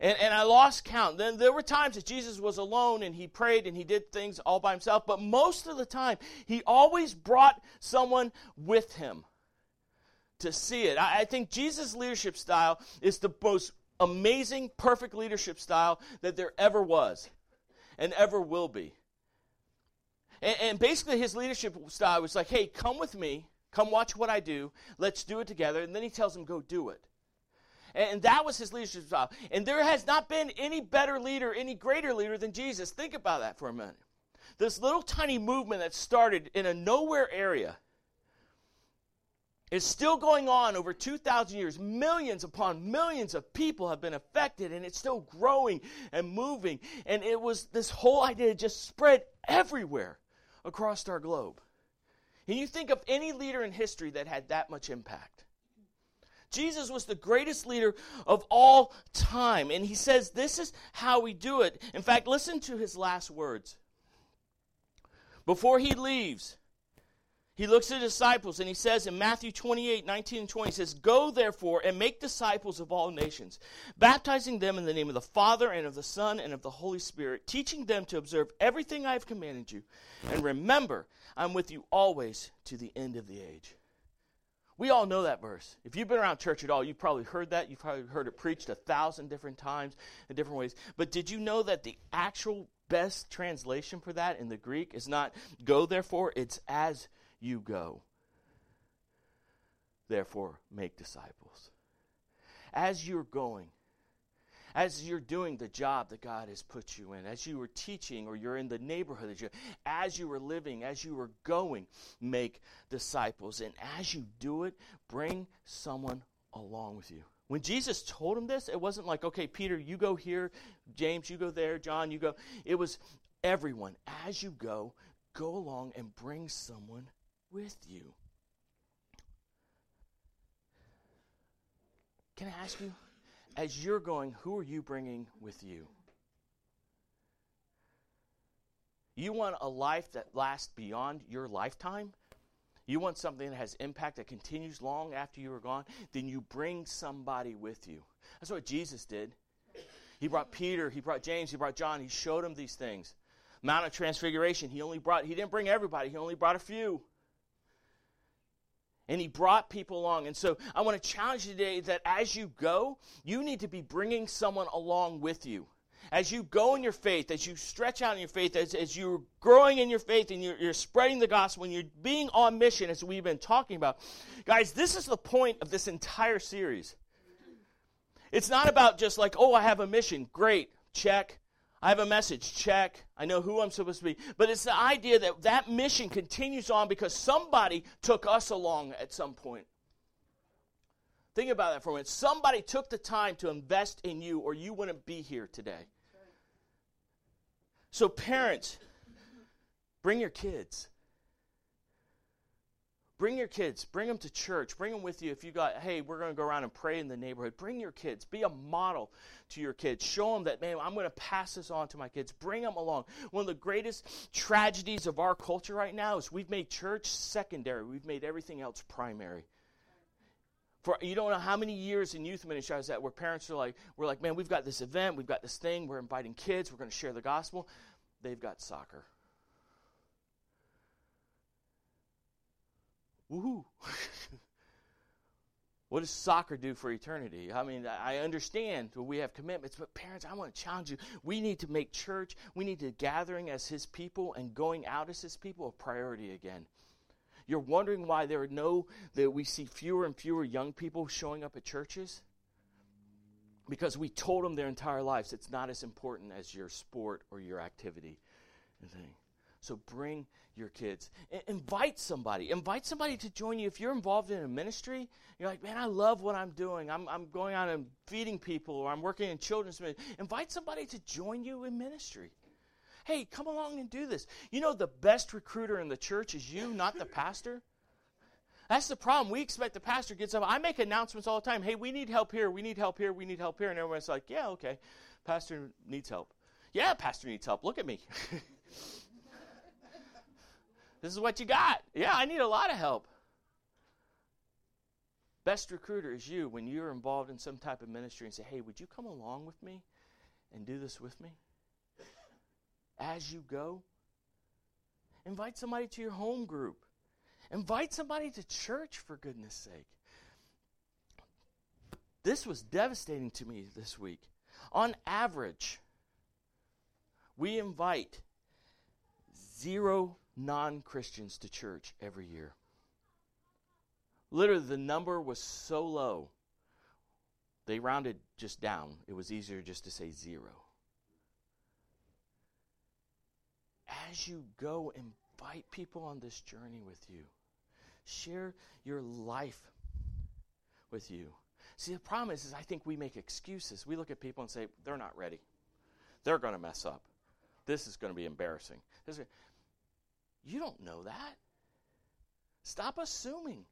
And, 0.00 0.16
and 0.18 0.32
I 0.32 0.44
lost 0.44 0.86
count. 0.86 1.18
Then 1.18 1.36
there 1.36 1.52
were 1.52 1.60
times 1.60 1.96
that 1.96 2.06
Jesus 2.06 2.40
was 2.40 2.56
alone 2.56 3.02
and 3.02 3.14
he 3.14 3.26
prayed 3.26 3.66
and 3.66 3.76
he 3.76 3.84
did 3.84 4.12
things 4.12 4.38
all 4.38 4.60
by 4.60 4.70
himself, 4.70 5.04
but 5.06 5.20
most 5.20 5.66
of 5.66 5.76
the 5.76 5.84
time 5.84 6.16
he 6.46 6.62
always 6.66 7.12
brought 7.12 7.62
someone 7.80 8.32
with 8.56 8.94
him 8.94 9.26
to 10.40 10.52
see 10.52 10.84
it. 10.84 10.98
I, 10.98 11.20
I 11.20 11.24
think 11.24 11.50
Jesus' 11.50 11.94
leadership 11.94 12.36
style 12.36 12.80
is 13.00 13.18
the 13.18 13.32
most 13.42 13.72
amazing, 14.00 14.70
perfect 14.76 15.14
leadership 15.14 15.58
style 15.58 16.00
that 16.20 16.36
there 16.36 16.52
ever 16.58 16.82
was 16.82 17.30
and 17.98 18.12
ever 18.14 18.40
will 18.40 18.68
be. 18.68 18.94
And, 20.40 20.56
and 20.60 20.78
basically, 20.78 21.18
his 21.18 21.34
leadership 21.34 21.76
style 21.88 22.22
was 22.22 22.34
like, 22.34 22.48
hey, 22.48 22.66
come 22.66 22.98
with 22.98 23.14
me 23.14 23.46
Come 23.70 23.90
watch 23.90 24.16
what 24.16 24.30
I 24.30 24.40
do. 24.40 24.72
Let's 24.98 25.24
do 25.24 25.40
it 25.40 25.46
together. 25.46 25.82
And 25.82 25.94
then 25.94 26.02
he 26.02 26.10
tells 26.10 26.34
them, 26.34 26.44
go 26.44 26.60
do 26.60 26.88
it. 26.90 27.04
And 27.94 28.22
that 28.22 28.44
was 28.44 28.58
his 28.58 28.72
leadership 28.72 29.06
style. 29.06 29.30
And 29.50 29.64
there 29.66 29.82
has 29.82 30.06
not 30.06 30.28
been 30.28 30.50
any 30.58 30.80
better 30.80 31.18
leader, 31.18 31.54
any 31.54 31.74
greater 31.74 32.14
leader 32.14 32.38
than 32.38 32.52
Jesus. 32.52 32.90
Think 32.90 33.14
about 33.14 33.40
that 33.40 33.58
for 33.58 33.68
a 33.68 33.72
minute. 33.72 33.96
This 34.58 34.80
little 34.80 35.02
tiny 35.02 35.38
movement 35.38 35.80
that 35.80 35.94
started 35.94 36.50
in 36.54 36.66
a 36.66 36.74
nowhere 36.74 37.30
area 37.32 37.76
is 39.70 39.84
still 39.84 40.16
going 40.16 40.48
on 40.48 40.76
over 40.76 40.92
2,000 40.92 41.58
years. 41.58 41.78
Millions 41.78 42.44
upon 42.44 42.90
millions 42.90 43.34
of 43.34 43.52
people 43.52 43.88
have 43.88 44.00
been 44.00 44.14
affected, 44.14 44.72
and 44.72 44.84
it's 44.84 44.98
still 44.98 45.20
growing 45.20 45.80
and 46.12 46.28
moving. 46.28 46.80
And 47.06 47.22
it 47.22 47.40
was 47.40 47.66
this 47.66 47.90
whole 47.90 48.22
idea 48.22 48.54
just 48.54 48.86
spread 48.86 49.24
everywhere 49.46 50.18
across 50.64 51.08
our 51.08 51.20
globe. 51.20 51.60
Can 52.46 52.56
you 52.56 52.66
think 52.66 52.90
of 52.90 53.02
any 53.06 53.32
leader 53.32 53.62
in 53.62 53.72
history 53.72 54.10
that 54.10 54.26
had 54.26 54.48
that 54.48 54.70
much 54.70 54.88
impact? 54.90 55.44
Jesus 56.50 56.90
was 56.90 57.04
the 57.04 57.14
greatest 57.14 57.66
leader 57.66 57.94
of 58.26 58.44
all 58.48 58.94
time. 59.12 59.70
And 59.70 59.84
he 59.84 59.94
says, 59.94 60.30
This 60.30 60.58
is 60.58 60.72
how 60.92 61.20
we 61.20 61.34
do 61.34 61.62
it. 61.62 61.82
In 61.92 62.02
fact, 62.02 62.26
listen 62.26 62.60
to 62.60 62.76
his 62.76 62.96
last 62.96 63.30
words. 63.30 63.76
Before 65.44 65.78
he 65.78 65.94
leaves, 65.94 66.57
he 67.58 67.66
looks 67.66 67.90
at 67.90 67.98
the 67.98 68.06
disciples 68.06 68.60
and 68.60 68.68
he 68.68 68.74
says 68.74 69.08
in 69.08 69.18
Matthew 69.18 69.50
28 69.50 70.06
19 70.06 70.38
and 70.38 70.48
20, 70.48 70.68
he 70.68 70.72
says, 70.72 70.94
Go 70.94 71.32
therefore 71.32 71.82
and 71.84 71.98
make 71.98 72.20
disciples 72.20 72.78
of 72.78 72.92
all 72.92 73.10
nations, 73.10 73.58
baptizing 73.98 74.60
them 74.60 74.78
in 74.78 74.84
the 74.84 74.94
name 74.94 75.08
of 75.08 75.14
the 75.14 75.20
Father 75.20 75.72
and 75.72 75.84
of 75.84 75.96
the 75.96 76.02
Son 76.04 76.38
and 76.38 76.52
of 76.52 76.62
the 76.62 76.70
Holy 76.70 77.00
Spirit, 77.00 77.48
teaching 77.48 77.84
them 77.84 78.04
to 78.04 78.16
observe 78.16 78.48
everything 78.60 79.04
I 79.04 79.14
have 79.14 79.26
commanded 79.26 79.72
you. 79.72 79.82
And 80.30 80.44
remember, 80.44 81.08
I'm 81.36 81.52
with 81.52 81.72
you 81.72 81.84
always 81.90 82.52
to 82.66 82.76
the 82.76 82.92
end 82.94 83.16
of 83.16 83.26
the 83.26 83.40
age. 83.40 83.74
We 84.76 84.90
all 84.90 85.06
know 85.06 85.22
that 85.22 85.42
verse. 85.42 85.74
If 85.84 85.96
you've 85.96 86.06
been 86.06 86.18
around 86.18 86.38
church 86.38 86.62
at 86.62 86.70
all, 86.70 86.84
you've 86.84 86.96
probably 86.96 87.24
heard 87.24 87.50
that. 87.50 87.70
You've 87.70 87.80
probably 87.80 88.06
heard 88.06 88.28
it 88.28 88.38
preached 88.38 88.68
a 88.68 88.76
thousand 88.76 89.30
different 89.30 89.58
times 89.58 89.96
in 90.28 90.36
different 90.36 90.58
ways. 90.58 90.76
But 90.96 91.10
did 91.10 91.28
you 91.28 91.40
know 91.40 91.64
that 91.64 91.82
the 91.82 91.98
actual 92.12 92.68
best 92.88 93.32
translation 93.32 93.98
for 93.98 94.12
that 94.12 94.38
in 94.38 94.48
the 94.48 94.56
Greek 94.56 94.94
is 94.94 95.08
not 95.08 95.34
go 95.64 95.86
therefore, 95.86 96.32
it's 96.36 96.60
as 96.68 97.08
you 97.40 97.60
go. 97.60 98.02
Therefore, 100.08 100.58
make 100.70 100.96
disciples. 100.96 101.70
As 102.72 103.06
you're 103.06 103.24
going, 103.24 103.68
as 104.74 105.06
you're 105.08 105.20
doing 105.20 105.56
the 105.56 105.68
job 105.68 106.10
that 106.10 106.20
God 106.20 106.48
has 106.48 106.62
put 106.62 106.98
you 106.98 107.14
in, 107.14 107.26
as 107.26 107.46
you 107.46 107.60
are 107.60 107.68
teaching 107.68 108.26
or 108.26 108.36
you're 108.36 108.56
in 108.56 108.68
the 108.68 108.78
neighborhood 108.78 109.30
that 109.30 109.40
you 109.40 109.48
as 109.84 110.18
you 110.18 110.30
are 110.32 110.38
living, 110.38 110.84
as 110.84 111.04
you 111.04 111.18
are 111.18 111.30
going, 111.44 111.86
make 112.20 112.60
disciples. 112.90 113.60
And 113.60 113.72
as 113.98 114.14
you 114.14 114.24
do 114.38 114.64
it, 114.64 114.74
bring 115.08 115.46
someone 115.64 116.22
along 116.54 116.96
with 116.96 117.10
you. 117.10 117.22
When 117.48 117.62
Jesus 117.62 118.02
told 118.02 118.36
him 118.36 118.46
this, 118.46 118.68
it 118.68 118.80
wasn't 118.80 119.06
like, 119.06 119.24
okay, 119.24 119.46
Peter, 119.46 119.78
you 119.78 119.96
go 119.96 120.14
here, 120.14 120.50
James, 120.94 121.30
you 121.30 121.38
go 121.38 121.50
there, 121.50 121.78
John, 121.78 122.10
you 122.10 122.18
go. 122.18 122.34
It 122.64 122.74
was 122.74 122.98
everyone, 123.42 123.96
as 124.26 124.42
you 124.42 124.50
go, 124.50 124.92
go 125.34 125.56
along 125.56 125.92
and 125.96 126.14
bring 126.14 126.48
someone 126.48 127.08
with 127.52 127.76
you. 127.86 128.12
Can 132.36 132.48
I 132.48 132.62
ask 132.62 132.80
you, 132.80 132.92
as 133.56 133.84
you're 133.84 134.00
going, 134.00 134.34
who 134.40 134.56
are 134.58 134.62
you 134.62 134.80
bringing 134.80 135.26
with 135.40 135.62
you? 135.62 135.88
You 139.16 139.32
want 139.32 139.56
a 139.60 139.68
life 139.68 140.12
that 140.12 140.26
lasts 140.34 140.70
beyond 140.76 141.22
your 141.28 141.48
lifetime? 141.48 142.12
You 142.86 143.00
want 143.00 143.18
something 143.18 143.50
that 143.50 143.56
has 143.56 143.74
impact 143.74 144.16
that 144.16 144.28
continues 144.28 144.80
long 144.80 145.12
after 145.12 145.40
you 145.40 145.52
are 145.52 145.58
gone? 145.58 145.84
Then 146.12 146.28
you 146.28 146.40
bring 146.40 146.86
somebody 146.86 147.54
with 147.56 147.88
you. 147.88 148.04
That's 148.40 148.52
what 148.52 148.64
Jesus 148.64 149.04
did. 149.04 149.34
He 150.20 150.28
brought 150.28 150.52
Peter, 150.52 150.88
he 150.88 151.00
brought 151.00 151.22
James, 151.22 151.50
he 151.50 151.56
brought 151.56 151.76
John, 151.76 152.00
he 152.00 152.08
showed 152.08 152.44
them 152.44 152.54
these 152.54 152.76
things. 152.76 153.14
Mount 153.62 153.86
of 153.86 153.92
Transfiguration, 153.92 154.70
he 154.70 154.82
only 154.82 154.98
brought, 154.98 155.24
he 155.24 155.34
didn't 155.34 155.50
bring 155.50 155.68
everybody, 155.68 156.08
he 156.08 156.16
only 156.16 156.34
brought 156.36 156.56
a 156.56 156.60
few. 156.60 157.02
And 159.08 159.20
he 159.20 159.28
brought 159.28 159.70
people 159.70 159.98
along. 159.98 160.26
And 160.26 160.36
so 160.36 160.58
I 160.74 160.82
want 160.82 161.02
to 161.02 161.08
challenge 161.08 161.46
you 161.46 161.52
today 161.52 161.80
that 161.80 162.02
as 162.04 162.36
you 162.36 162.52
go, 162.56 162.98
you 163.24 163.42
need 163.42 163.60
to 163.60 163.68
be 163.68 163.80
bringing 163.80 164.26
someone 164.28 164.66
along 164.72 165.20
with 165.20 165.46
you 165.46 165.66
as 166.10 166.32
you 166.32 166.42
go 166.44 166.74
in 166.74 166.82
your 166.82 166.92
faith, 166.92 167.30
as 167.30 167.46
you 167.46 167.56
stretch 167.56 168.02
out 168.02 168.14
in 168.14 168.20
your 168.20 168.28
faith, 168.28 168.56
as, 168.56 168.74
as 168.74 168.96
you're 168.96 169.20
growing 169.40 169.78
in 169.78 169.90
your 169.90 169.98
faith 169.98 170.30
and 170.30 170.42
you're, 170.42 170.56
you're 170.56 170.72
spreading 170.72 171.18
the 171.18 171.26
gospel 171.26 171.64
and 171.64 171.72
you're 171.72 171.82
being 172.02 172.28
on 172.32 172.58
mission, 172.58 172.90
as 172.90 173.04
we've 173.04 173.24
been 173.24 173.38
talking 173.38 173.76
about, 173.76 173.98
guys, 174.44 174.72
this 174.72 174.96
is 174.96 175.06
the 175.06 175.16
point 175.16 175.58
of 175.60 175.70
this 175.70 175.88
entire 175.88 176.38
series. 176.38 176.96
It's 178.30 178.50
not 178.50 178.68
about 178.68 178.98
just 178.98 179.18
like, 179.18 179.36
oh, 179.38 179.54
I 179.54 179.62
have 179.62 179.80
a 179.80 179.86
mission. 179.86 180.28
Great. 180.32 180.70
Check. 180.92 181.38
I 181.80 181.90
have 181.90 182.00
a 182.00 182.06
message. 182.06 182.54
Check. 182.54 183.04
I 183.16 183.24
know 183.24 183.40
who 183.40 183.60
I'm 183.60 183.70
supposed 183.70 184.00
to 184.00 184.04
be. 184.04 184.16
But 184.36 184.50
it's 184.50 184.64
the 184.64 184.76
idea 184.76 185.18
that 185.20 185.42
that 185.42 185.70
mission 185.70 186.08
continues 186.08 186.70
on 186.70 186.88
because 186.88 187.14
somebody 187.14 187.84
took 188.02 188.26
us 188.26 188.50
along 188.50 188.94
at 189.00 189.12
some 189.12 189.34
point. 189.34 189.66
Think 191.34 191.52
about 191.52 191.72
that 191.72 191.84
for 191.84 191.90
a 191.90 191.92
minute. 191.92 192.08
Somebody 192.08 192.62
took 192.62 192.90
the 192.90 192.98
time 192.98 193.36
to 193.36 193.48
invest 193.48 194.00
in 194.02 194.20
you, 194.20 194.40
or 194.40 194.54
you 194.54 194.74
wouldn't 194.74 195.06
be 195.06 195.22
here 195.22 195.48
today. 195.52 195.86
So, 197.90 198.08
parents, 198.08 198.76
bring 200.02 200.18
your 200.18 200.30
kids. 200.30 200.88
Bring 203.18 203.36
your 203.36 203.48
kids. 203.48 203.84
Bring 203.84 204.06
them 204.06 204.18
to 204.18 204.30
church. 204.30 204.78
Bring 204.78 204.92
them 204.92 205.02
with 205.02 205.22
you. 205.22 205.32
If 205.32 205.42
you 205.42 205.50
got, 205.50 205.78
hey, 205.78 206.02
we're 206.02 206.20
going 206.20 206.30
to 206.30 206.36
go 206.36 206.44
around 206.44 206.62
and 206.62 206.72
pray 206.72 207.00
in 207.00 207.08
the 207.08 207.16
neighborhood. 207.16 207.56
Bring 207.56 207.80
your 207.80 207.90
kids. 207.90 208.24
Be 208.24 208.42
a 208.42 208.48
model 208.48 209.10
to 209.50 209.60
your 209.60 209.72
kids. 209.72 210.04
Show 210.04 210.34
them 210.34 210.44
that, 210.44 210.60
man, 210.60 210.76
I'm 210.80 210.94
going 210.94 211.04
to 211.04 211.10
pass 211.10 211.56
this 211.56 211.72
on 211.72 211.88
to 211.88 211.96
my 211.96 212.08
kids. 212.08 212.30
Bring 212.30 212.62
them 212.62 212.76
along. 212.76 213.06
One 213.32 213.42
of 213.42 213.48
the 213.48 213.54
greatest 213.54 214.06
tragedies 214.32 215.08
of 215.08 215.18
our 215.18 215.34
culture 215.34 215.74
right 215.74 215.94
now 215.94 216.16
is 216.18 216.30
we've 216.30 216.48
made 216.48 216.70
church 216.70 217.06
secondary. 217.06 217.84
We've 217.84 218.06
made 218.06 218.22
everything 218.22 218.60
else 218.60 218.84
primary. 218.86 219.46
For 220.84 220.96
you 221.02 221.16
don't 221.16 221.32
know 221.32 221.38
how 221.38 221.56
many 221.56 221.74
years 221.74 222.14
in 222.14 222.24
youth 222.24 222.46
ministry 222.46 222.74
I 222.74 222.78
was 222.78 222.88
at 222.88 223.02
where 223.02 223.10
parents 223.10 223.50
are 223.50 223.56
like, 223.56 223.74
we're 223.96 224.06
like, 224.06 224.22
man, 224.22 224.36
we've 224.36 224.48
got 224.48 224.64
this 224.64 224.80
event, 224.80 225.16
we've 225.16 225.26
got 225.26 225.42
this 225.42 225.58
thing, 225.58 225.88
we're 225.88 225.98
inviting 225.98 226.34
kids, 226.34 226.70
we're 226.70 226.78
going 226.78 226.90
to 226.90 226.96
share 226.96 227.12
the 227.12 227.20
gospel. 227.20 227.68
They've 228.22 228.40
got 228.40 228.60
soccer. 228.60 229.04
Woohoo! 233.30 233.64
what 235.88 236.00
does 236.00 236.10
soccer 236.10 236.56
do 236.56 236.74
for 236.74 236.90
eternity? 236.90 237.52
I 237.52 237.62
mean, 237.62 237.86
I 237.86 238.18
understand 238.18 238.90
we 238.94 239.18
have 239.18 239.34
commitments, 239.34 239.76
but 239.78 239.92
parents, 239.94 240.24
I 240.24 240.34
want 240.34 240.54
to 240.54 240.62
challenge 240.62 240.90
you. 240.90 240.96
We 241.22 241.40
need 241.40 241.58
to 241.60 241.70
make 241.70 241.92
church, 241.92 242.36
we 242.54 242.64
need 242.64 242.80
to 242.80 242.90
gathering 242.92 243.50
as 243.50 243.68
His 243.68 243.86
people 243.86 244.34
and 244.34 244.54
going 244.54 244.86
out 244.86 245.10
as 245.10 245.20
His 245.20 245.36
people 245.36 245.68
a 245.68 245.72
priority 245.72 246.32
again. 246.32 246.66
You're 247.46 247.60
wondering 247.60 248.06
why 248.06 248.26
there 248.26 248.42
are 248.42 248.48
no, 248.48 248.86
that 249.14 249.30
we 249.30 249.44
see 249.44 249.64
fewer 249.64 250.04
and 250.04 250.14
fewer 250.14 250.44
young 250.44 250.72
people 250.72 251.06
showing 251.06 251.42
up 251.42 251.56
at 251.56 251.64
churches? 251.64 252.22
Because 253.70 253.96
we 253.96 254.10
told 254.10 254.44
them 254.44 254.54
their 254.54 254.68
entire 254.68 255.02
lives 255.02 255.32
it's 255.32 255.50
not 255.50 255.70
as 255.70 255.82
important 255.82 256.32
as 256.38 256.54
your 256.54 256.68
sport 256.68 257.22
or 257.30 257.40
your 257.40 257.60
activity 257.60 258.18
and. 258.82 259.08
So 259.60 259.80
bring 259.86 260.26
your 260.56 260.68
kids. 260.68 261.10
I- 261.32 261.42
invite 261.46 261.98
somebody. 261.98 262.50
Invite 262.50 262.86
somebody 262.86 263.16
to 263.18 263.30
join 263.30 263.58
you. 263.58 263.66
If 263.66 263.80
you're 263.80 263.92
involved 263.92 264.30
in 264.30 264.42
a 264.42 264.48
ministry, 264.48 265.08
you're 265.38 265.48
like, 265.48 265.62
man, 265.62 265.76
I 265.76 265.86
love 265.86 266.20
what 266.20 266.34
I'm 266.34 266.50
doing. 266.50 266.90
I'm, 266.90 267.08
I'm 267.08 267.28
going 267.30 267.54
out 267.54 267.68
and 267.68 267.86
feeding 268.06 268.38
people, 268.38 268.74
or 268.74 268.90
I'm 268.90 269.02
working 269.02 269.30
in 269.30 269.38
children's 269.38 269.80
ministry. 269.80 270.04
Invite 270.18 270.50
somebody 270.52 270.86
to 270.86 270.98
join 271.04 271.44
you 271.44 271.64
in 271.64 271.78
ministry. 271.78 272.32
Hey, 273.04 273.24
come 273.24 273.46
along 273.46 273.78
and 273.80 273.88
do 273.88 274.06
this. 274.06 274.26
You 274.50 274.60
know, 274.60 274.74
the 274.74 274.88
best 274.88 275.32
recruiter 275.32 275.80
in 275.80 275.88
the 275.88 275.96
church 275.96 276.34
is 276.34 276.52
you, 276.52 276.74
not 276.74 276.98
the 276.98 277.06
pastor. 277.06 277.62
That's 278.68 278.88
the 278.88 278.96
problem. 278.96 279.32
We 279.32 279.40
expect 279.40 279.72
the 279.72 279.80
pastor 279.80 280.14
gets 280.14 280.34
up. 280.34 280.42
I 280.46 280.58
make 280.58 280.78
announcements 280.78 281.26
all 281.26 281.40
the 281.40 281.50
time. 281.50 281.62
Hey, 281.62 281.74
we 281.74 281.90
need 281.90 282.10
help 282.10 282.32
here. 282.32 282.50
We 282.50 282.60
need 282.60 282.76
help 282.76 282.98
here. 282.98 283.14
We 283.14 283.24
need 283.24 283.38
help 283.38 283.58
here. 283.58 283.70
And 283.70 283.78
everyone's 283.78 284.08
like, 284.08 284.24
yeah, 284.28 284.48
okay. 284.48 284.78
Pastor 285.24 285.70
needs 285.86 286.10
help. 286.10 286.34
Yeah, 286.74 286.92
pastor 286.92 287.28
needs 287.28 287.46
help. 287.46 287.64
Look 287.64 287.78
at 287.78 287.86
me. 287.86 288.00
this 291.00 291.12
is 291.12 291.20
what 291.20 291.40
you 291.40 291.46
got. 291.46 291.82
Yeah, 291.94 292.12
I 292.14 292.24
need 292.24 292.40
a 292.40 292.48
lot 292.48 292.70
of 292.70 292.76
help. 292.76 293.06
Best 295.44 295.70
recruiter 295.70 296.12
is 296.12 296.28
you 296.28 296.48
when 296.48 296.66
you're 296.66 296.90
involved 296.90 297.30
in 297.30 297.38
some 297.38 297.56
type 297.56 297.82
of 297.82 297.88
ministry 297.88 298.26
and 298.26 298.34
say, 298.34 298.44
hey, 298.48 298.60
would 298.60 298.78
you 298.78 298.86
come 298.86 299.06
along 299.06 299.46
with 299.46 299.62
me 299.62 299.82
and 300.54 300.66
do 300.66 300.78
this 300.78 301.00
with 301.00 301.18
me? 301.20 301.30
as 302.98 303.32
you 303.32 303.42
go. 303.48 303.82
Invite 305.24 305.56
somebody 305.56 305.86
to 305.88 306.02
your 306.02 306.10
home 306.10 306.46
group. 306.46 306.84
Invite 307.50 307.92
somebody 307.92 308.30
to 308.30 308.46
church, 308.46 308.98
for 308.98 309.16
goodness 309.16 309.54
sake. 309.54 309.86
This 312.24 312.46
was 312.46 312.62
devastating 312.62 313.30
to 313.32 313.46
me 313.46 313.66
this 313.74 313.98
week. 313.98 314.20
On 314.72 314.94
average, 315.06 315.80
we 317.36 317.58
invite 317.58 318.20
zero 319.58 320.16
non 320.38 320.80
Christians 320.80 321.38
to 321.38 321.50
church 321.50 321.94
every 322.00 322.26
year. 322.26 322.54
Literally, 324.30 324.64
the 324.64 324.78
number 324.78 325.20
was 325.20 325.42
so 325.42 325.86
low, 325.86 326.30
they 327.66 327.78
rounded 327.78 328.16
just 328.38 328.60
down. 328.60 328.94
It 329.06 329.14
was 329.14 329.32
easier 329.32 329.60
just 329.60 329.84
to 329.84 329.90
say 329.90 330.10
zero. 330.10 330.52
as 334.10 334.26
you 334.26 334.44
go, 334.60 334.92
invite 334.94 335.64
people 335.70 336.02
on 336.02 336.20
this 336.20 336.40
journey 336.40 336.82
with 336.84 336.98
you. 337.08 337.22
Share 338.04 338.54
your 338.84 339.00
life 339.00 339.60
with 340.90 341.10
you. 341.10 341.26
See, 341.76 341.92
the 341.92 342.00
problem 342.00 342.30
is, 342.30 342.44
is 342.44 342.54
I 342.54 342.62
think 342.62 342.82
we 342.84 342.96
make 342.96 343.16
excuses. 343.16 343.86
We 343.86 343.96
look 343.96 344.10
at 344.10 344.20
people 344.20 344.42
and 344.42 344.50
say, 344.50 344.66
they're 344.84 344.96
not 344.96 345.16
ready. 345.16 345.38
They're 346.24 346.38
going 346.38 346.54
to 346.54 346.58
mess 346.58 346.84
up. 346.84 347.02
This 347.66 347.86
is 347.86 347.96
going 347.96 348.12
to 348.12 348.16
be 348.16 348.24
embarrassing. 348.24 348.78
You 350.48 350.60
don't 350.60 350.82
know 350.82 351.02
that. 351.02 351.36
Stop 352.62 352.96
assuming. 352.98 353.64